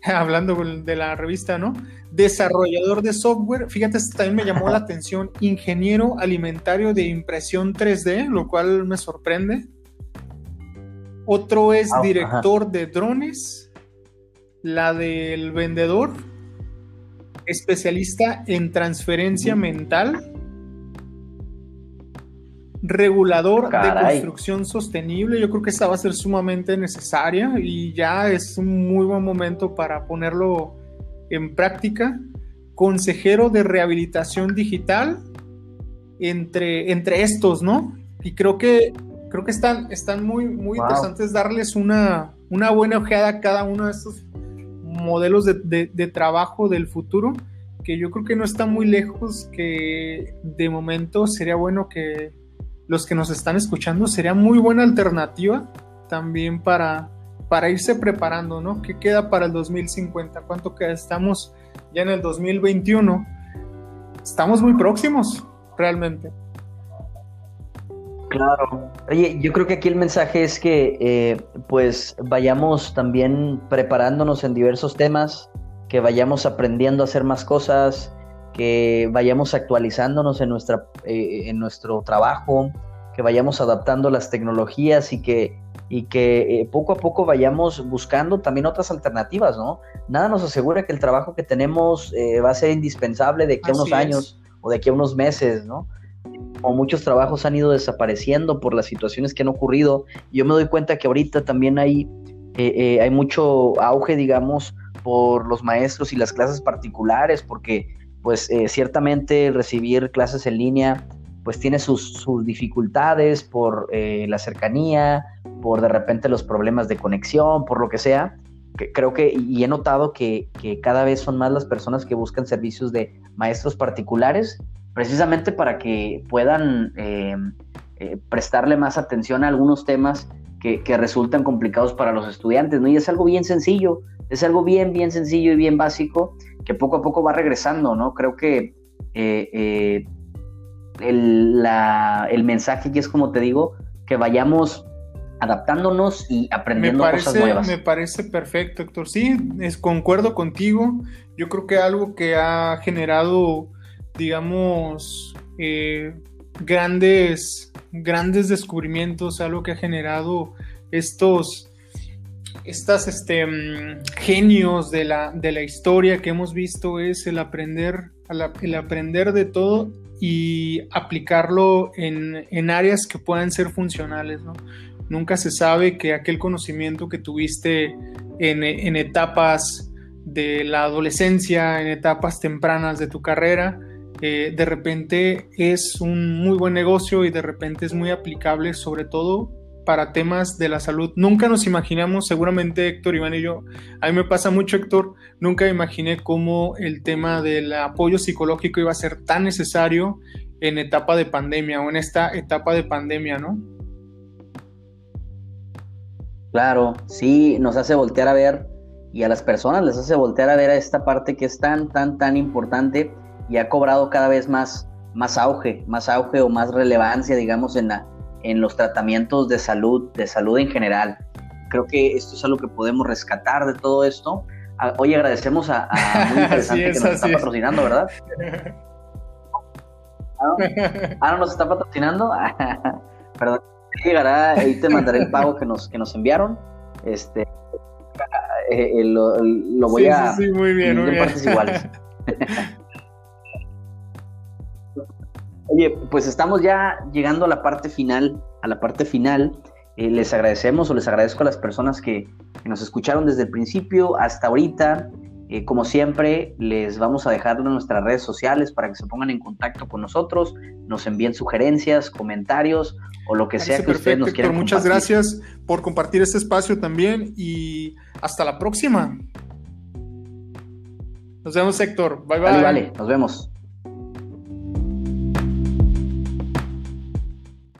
Hablando 0.04 0.54
de 0.54 0.96
la 0.96 1.14
revista, 1.14 1.56
¿no? 1.56 1.72
Desarrollador 2.10 3.00
de 3.00 3.14
software, 3.14 3.70
fíjate, 3.70 3.96
este 3.96 4.18
también 4.18 4.36
me 4.36 4.44
llamó 4.44 4.68
la 4.68 4.78
atención, 4.84 5.30
ingeniero 5.40 6.18
alimentario 6.18 6.92
de 6.92 7.06
impresión 7.06 7.72
3D, 7.72 8.28
lo 8.28 8.48
cual 8.48 8.84
me 8.84 8.98
sorprende. 8.98 9.66
Otro 11.24 11.72
es 11.72 11.88
director 12.02 12.70
de 12.70 12.86
drones, 12.86 13.70
la 14.62 14.92
del 14.92 15.52
vendedor, 15.52 16.12
especialista 17.46 18.44
en 18.46 18.72
transferencia 18.72 19.54
mental, 19.56 20.32
regulador 22.82 23.70
de 23.70 24.00
construcción 24.00 24.66
sostenible. 24.66 25.40
Yo 25.40 25.48
creo 25.50 25.62
que 25.62 25.70
esta 25.70 25.86
va 25.86 25.94
a 25.94 25.98
ser 25.98 26.12
sumamente 26.12 26.76
necesaria 26.76 27.54
y 27.58 27.92
ya 27.94 28.30
es 28.30 28.58
un 28.58 28.88
muy 28.88 29.06
buen 29.06 29.22
momento 29.22 29.74
para 29.74 30.06
ponerlo 30.06 30.76
en 31.30 31.54
práctica. 31.54 32.20
Consejero 32.74 33.48
de 33.48 33.62
rehabilitación 33.62 34.54
digital 34.54 35.18
entre, 36.20 36.92
entre 36.92 37.22
estos, 37.22 37.62
¿no? 37.62 37.96
Y 38.22 38.34
creo 38.34 38.58
que 38.58 38.92
creo 39.30 39.44
que 39.44 39.50
están, 39.50 39.90
están 39.90 40.24
muy, 40.24 40.46
muy 40.46 40.78
interesantes 40.78 41.32
darles 41.32 41.76
una, 41.76 42.34
una 42.48 42.70
buena 42.70 42.98
ojeada 42.98 43.28
a 43.28 43.40
cada 43.40 43.64
uno 43.64 43.86
de 43.86 43.90
estos 43.90 44.24
modelos 44.86 45.44
de, 45.44 46.10
trabajo 46.12 46.68
del 46.68 46.86
futuro, 46.86 47.32
que 47.84 47.98
yo 47.98 48.10
creo 48.10 48.24
que 48.24 48.36
no 48.36 48.44
está 48.44 48.66
muy 48.66 48.86
lejos, 48.86 49.48
que 49.52 50.34
de 50.42 50.70
momento 50.70 51.26
sería 51.26 51.56
bueno 51.56 51.88
que 51.88 52.32
los 52.88 53.06
que 53.06 53.14
nos 53.14 53.30
están 53.30 53.56
escuchando, 53.56 54.06
sería 54.06 54.34
muy 54.34 54.58
buena 54.58 54.82
alternativa 54.84 55.72
también 56.08 56.62
para, 56.62 57.10
para 57.48 57.68
irse 57.68 57.96
preparando, 57.96 58.60
¿no? 58.60 58.80
¿Qué 58.80 58.96
queda 58.98 59.28
para 59.28 59.46
el 59.46 59.52
2050? 59.52 60.42
¿Cuánto 60.42 60.74
queda? 60.74 60.92
Estamos 60.92 61.52
ya 61.92 62.02
en 62.02 62.10
el 62.10 62.22
2021. 62.22 63.26
Estamos 64.22 64.62
muy 64.62 64.74
próximos, 64.74 65.44
realmente. 65.76 66.30
Claro. 68.36 68.90
Oye, 69.08 69.38
yo 69.40 69.52
creo 69.52 69.66
que 69.66 69.74
aquí 69.74 69.88
el 69.88 69.96
mensaje 69.96 70.44
es 70.44 70.60
que 70.60 70.96
eh, 71.00 71.40
pues 71.68 72.16
vayamos 72.22 72.94
también 72.94 73.60
preparándonos 73.68 74.44
en 74.44 74.54
diversos 74.54 74.94
temas, 74.94 75.50
que 75.88 76.00
vayamos 76.00 76.44
aprendiendo 76.46 77.02
a 77.02 77.04
hacer 77.04 77.24
más 77.24 77.44
cosas, 77.44 78.12
que 78.52 79.08
vayamos 79.12 79.54
actualizándonos 79.54 80.40
en, 80.40 80.50
nuestra, 80.50 80.86
eh, 81.04 81.44
en 81.46 81.58
nuestro 81.58 82.02
trabajo, 82.02 82.70
que 83.14 83.22
vayamos 83.22 83.60
adaptando 83.60 84.10
las 84.10 84.28
tecnologías 84.28 85.12
y 85.12 85.22
que, 85.22 85.58
y 85.88 86.02
que 86.04 86.60
eh, 86.60 86.68
poco 86.70 86.92
a 86.92 86.96
poco 86.96 87.24
vayamos 87.24 87.88
buscando 87.88 88.40
también 88.40 88.66
otras 88.66 88.90
alternativas, 88.90 89.56
¿no? 89.56 89.80
Nada 90.08 90.28
nos 90.28 90.42
asegura 90.42 90.84
que 90.84 90.92
el 90.92 90.98
trabajo 90.98 91.34
que 91.34 91.42
tenemos 91.42 92.12
va 92.44 92.50
a 92.50 92.54
ser 92.54 92.70
indispensable 92.70 93.46
de 93.46 93.54
aquí 93.54 93.70
a 93.70 93.74
unos 93.74 93.92
años 93.92 94.42
o 94.60 94.70
de 94.70 94.76
aquí 94.76 94.90
a 94.90 94.92
unos 94.92 95.16
meses, 95.16 95.64
¿no? 95.64 95.86
O 96.66 96.74
muchos 96.74 97.04
trabajos 97.04 97.46
han 97.46 97.54
ido 97.54 97.70
desapareciendo 97.70 98.58
por 98.58 98.74
las 98.74 98.86
situaciones 98.86 99.32
que 99.32 99.42
han 99.42 99.48
ocurrido. 99.48 100.04
Yo 100.32 100.44
me 100.44 100.52
doy 100.52 100.66
cuenta 100.66 100.98
que 100.98 101.06
ahorita 101.06 101.44
también 101.44 101.78
hay, 101.78 102.08
eh, 102.56 102.72
eh, 102.74 103.00
hay 103.00 103.08
mucho 103.08 103.80
auge, 103.80 104.16
digamos, 104.16 104.74
por 105.04 105.46
los 105.46 105.62
maestros 105.62 106.12
y 106.12 106.16
las 106.16 106.32
clases 106.32 106.60
particulares, 106.60 107.40
porque 107.40 107.94
pues 108.20 108.50
eh, 108.50 108.66
ciertamente 108.66 109.52
recibir 109.54 110.10
clases 110.10 110.44
en 110.46 110.58
línea 110.58 111.06
pues 111.44 111.60
tiene 111.60 111.78
sus, 111.78 112.26
dificultades 112.44 113.44
por 113.44 113.88
la 113.92 114.36
cercanía, 114.36 115.24
por 115.62 115.80
de 115.80 115.86
repente 115.86 116.28
los 116.28 116.42
problemas 116.42 116.88
de 116.88 116.96
conexión, 116.96 117.64
por 117.64 117.78
lo 117.78 117.88
que 117.88 117.98
sea. 117.98 118.36
creo 118.92 119.14
que, 119.14 119.32
y 119.38 119.62
he 119.62 119.68
notado 119.68 120.12
que, 120.12 120.48
que 120.60 120.80
cada 120.80 121.04
vez 121.04 121.20
son 121.20 121.38
más 121.38 121.52
las 121.52 121.64
personas 121.64 122.04
que 122.04 122.16
buscan 122.16 122.48
servicios 122.48 122.90
de 122.90 123.14
maestros 123.36 123.76
particulares 123.76 124.58
precisamente 124.96 125.52
para 125.52 125.76
que 125.76 126.24
puedan 126.30 126.94
eh, 126.96 127.36
eh, 127.98 128.16
prestarle 128.30 128.78
más 128.78 128.96
atención 128.96 129.44
a 129.44 129.48
algunos 129.48 129.84
temas 129.84 130.26
que, 130.58 130.80
resultan 130.96 131.44
complicados 131.44 131.92
para 131.92 132.12
los 132.12 132.26
estudiantes, 132.26 132.80
¿no? 132.80 132.88
Y 132.88 132.96
es 132.96 133.08
algo 133.08 133.24
bien 133.24 133.44
sencillo, 133.44 134.00
es 134.30 134.42
algo 134.42 134.64
bien, 134.64 134.92
bien 134.94 135.12
sencillo 135.12 135.52
y 135.52 135.56
bien 135.56 135.76
básico 135.76 136.36
que 136.64 136.74
poco 136.74 136.96
a 136.96 137.02
poco 137.02 137.22
va 137.22 137.34
regresando, 137.34 137.94
¿no? 137.94 138.14
Creo 138.14 138.34
que 138.34 138.74
eh, 139.14 140.06
el, 141.00 141.64
el, 142.30 142.44
mensaje 142.44 142.88
aquí 142.88 142.98
es 142.98 143.08
como 143.08 143.30
te 143.30 143.40
digo, 143.40 143.74
que 144.06 144.16
vayamos 144.16 144.86
adaptándonos 145.40 146.28
y 146.30 146.48
aprendiendo 146.50 147.04
cosas 147.08 147.34
nuevas. 147.36 147.68
Me 147.68 147.78
parece 147.78 148.24
perfecto, 148.24 148.82
Héctor. 148.82 149.08
Sí, 149.08 149.36
es, 149.60 149.76
concuerdo 149.76 150.34
contigo. 150.34 151.02
Yo 151.36 151.50
creo 151.50 151.66
que 151.66 151.76
algo 151.76 152.14
que 152.14 152.34
ha 152.34 152.78
generado 152.82 153.68
digamos, 154.16 155.34
eh, 155.58 156.14
grandes, 156.60 157.72
grandes 157.92 158.48
descubrimientos, 158.48 159.40
algo 159.40 159.62
que 159.62 159.72
ha 159.72 159.76
generado 159.76 160.54
estos, 160.90 161.70
estas 162.64 163.08
este, 163.08 163.46
mm, 163.46 164.04
genios 164.16 164.90
de 164.90 165.04
la, 165.04 165.32
de 165.32 165.52
la 165.52 165.62
historia 165.62 166.18
que 166.18 166.30
hemos 166.30 166.54
visto 166.54 167.00
es 167.00 167.26
el 167.26 167.38
aprender, 167.38 168.10
el 168.62 168.74
aprender 168.74 169.32
de 169.32 169.44
todo 169.44 169.90
y 170.20 170.82
aplicarlo 170.90 171.92
en, 171.96 172.70
áreas 172.70 173.06
que 173.06 173.18
puedan 173.18 173.52
ser 173.52 173.70
funcionales. 173.70 174.40
Nunca 175.08 175.36
se 175.36 175.50
sabe 175.50 175.98
que 175.98 176.14
aquel 176.14 176.38
conocimiento 176.38 177.08
que 177.08 177.18
tuviste 177.18 177.94
en, 178.38 178.64
en 178.64 178.96
etapas 178.96 179.90
de 180.24 180.64
la 180.64 180.84
adolescencia, 180.84 181.80
en 181.80 181.88
etapas 181.88 182.40
tempranas 182.40 182.98
de 182.98 183.06
tu 183.06 183.20
carrera, 183.22 183.78
eh, 184.22 184.54
de 184.56 184.64
repente 184.64 185.48
es 185.58 186.00
un 186.00 186.40
muy 186.40 186.56
buen 186.56 186.72
negocio 186.72 187.24
y 187.24 187.30
de 187.30 187.42
repente 187.42 187.86
es 187.86 187.92
muy 187.92 188.10
aplicable, 188.10 188.72
sobre 188.72 189.04
todo 189.04 189.50
para 189.84 190.12
temas 190.12 190.58
de 190.58 190.68
la 190.68 190.80
salud. 190.80 191.12
Nunca 191.16 191.48
nos 191.48 191.66
imaginamos, 191.66 192.26
seguramente 192.26 192.88
Héctor, 192.88 193.14
Iván 193.14 193.34
y 193.34 193.42
yo, 193.42 193.62
a 194.00 194.08
mí 194.08 194.12
me 194.12 194.24
pasa 194.24 194.50
mucho 194.50 194.76
Héctor, 194.76 195.14
nunca 195.38 195.68
imaginé 195.68 196.18
cómo 196.18 196.74
el 196.78 197.02
tema 197.02 197.40
del 197.42 197.72
apoyo 197.72 198.18
psicológico 198.18 198.80
iba 198.80 198.90
a 198.90 198.94
ser 198.94 199.24
tan 199.24 199.44
necesario 199.44 200.18
en 200.60 200.78
etapa 200.78 201.14
de 201.16 201.26
pandemia 201.26 201.80
o 201.80 201.90
en 201.90 201.96
esta 201.96 202.34
etapa 202.34 202.74
de 202.74 202.84
pandemia, 202.84 203.38
¿no? 203.38 203.58
Claro, 206.52 206.94
sí, 207.06 207.58
nos 207.60 207.76
hace 207.76 207.94
voltear 207.94 208.28
a 208.28 208.32
ver 208.32 208.66
y 209.12 209.22
a 209.22 209.28
las 209.28 209.42
personas 209.42 209.84
les 209.84 209.96
hace 209.96 210.14
voltear 210.14 210.48
a 210.48 210.56
ver 210.56 210.70
a 210.70 210.76
esta 210.76 211.04
parte 211.04 211.36
que 211.36 211.44
es 211.44 211.58
tan, 211.58 211.90
tan, 211.90 212.18
tan 212.18 212.36
importante 212.36 213.12
y 213.48 213.56
ha 213.58 213.68
cobrado 213.68 214.10
cada 214.10 214.28
vez 214.28 214.48
más, 214.48 214.88
más 215.14 215.38
auge, 215.38 215.84
más 215.86 216.08
auge 216.08 216.40
o 216.40 216.48
más 216.48 216.72
relevancia, 216.72 217.36
digamos, 217.36 217.76
en, 217.76 217.88
la, 217.88 218.06
en 218.42 218.60
los 218.60 218.76
tratamientos 218.76 219.48
de 219.48 219.58
salud, 219.58 220.10
de 220.12 220.26
salud 220.26 220.58
en 220.58 220.70
general. 220.70 221.18
Creo 221.70 221.86
que 221.86 222.16
esto 222.16 222.34
es 222.34 222.44
algo 222.44 222.56
que 222.58 222.68
podemos 222.68 223.06
rescatar 223.06 223.66
de 223.66 223.74
todo 223.74 224.04
esto. 224.04 224.44
Hoy 224.98 225.14
agradecemos 225.14 225.70
a, 225.70 225.88
Muy 226.34 226.42
Interesante 226.42 226.92
que 226.92 227.00
nos 227.00 227.04
está 227.10 227.28
patrocinando, 227.32 227.82
¿verdad? 227.82 228.10
¿Ah, 231.20 231.32
no 231.32 231.38
nos 231.38 231.52
está 231.52 231.68
patrocinando? 231.68 232.30
Perdón, 233.38 233.60
llegará, 234.04 234.52
ahí 234.52 234.80
te 234.80 234.88
mandaré 234.88 235.20
el 235.20 235.30
pago 235.30 235.56
que 235.56 235.64
nos, 235.64 235.88
que 235.88 235.98
nos 235.98 236.14
enviaron. 236.14 236.58
Este, 237.04 237.42
eh, 238.70 239.00
eh, 239.00 239.04
lo, 239.04 239.88
voy 239.88 240.06
a... 240.08 240.32
Sí, 240.32 240.50
muy 240.50 240.74
bien, 240.74 240.98
muy 240.98 241.10
bien. 241.10 241.24
partes 241.24 241.46
iguales. 241.46 241.86
Oye, 245.68 245.90
pues 246.10 246.26
estamos 246.26 246.62
ya 246.62 246.98
llegando 247.12 247.44
a 247.44 247.48
la 247.48 247.62
parte 247.62 247.88
final, 247.88 248.42
a 248.62 248.68
la 248.68 248.78
parte 248.78 249.04
final. 249.04 249.58
Eh, 249.96 250.10
les 250.10 250.32
agradecemos 250.32 250.90
o 250.90 250.94
les 250.94 251.08
agradezco 251.08 251.42
a 251.42 251.46
las 251.46 251.56
personas 251.56 252.00
que, 252.00 252.28
nos 252.64 252.82
escucharon 252.82 253.26
desde 253.26 253.42
el 253.42 253.50
principio 253.50 254.16
hasta 254.18 254.48
ahorita. 254.48 255.08
Eh, 255.48 255.64
como 255.64 255.84
siempre, 255.84 256.56
les 256.58 256.98
vamos 256.98 257.26
a 257.26 257.30
dejar 257.30 257.60
nuestras 257.60 258.02
redes 258.02 258.22
sociales 258.22 258.72
para 258.72 258.88
que 258.88 258.96
se 258.96 259.06
pongan 259.06 259.30
en 259.30 259.38
contacto 259.38 259.86
con 259.86 260.00
nosotros, 260.00 260.54
nos 260.88 261.06
envíen 261.06 261.32
sugerencias, 261.32 262.10
comentarios 262.10 262.96
o 263.28 263.36
lo 263.36 263.48
que 263.48 263.60
sea 263.60 263.84
que 263.84 263.92
ustedes 263.92 264.18
nos 264.18 264.32
quieran. 264.32 264.56
Muchas 264.56 264.84
gracias 264.84 265.40
por 265.64 265.82
compartir 265.82 266.22
este 266.22 266.38
espacio 266.38 266.80
también 266.80 267.32
y 267.36 267.94
hasta 268.20 268.44
la 268.44 268.58
próxima. 268.58 269.16
Nos 271.44 271.54
vemos, 271.54 271.78
Héctor. 271.78 272.26
Bye 272.26 272.40
bye. 272.40 272.50
Vale, 272.50 272.62
vale, 272.62 272.92
nos 272.98 273.06
vemos. 273.06 273.50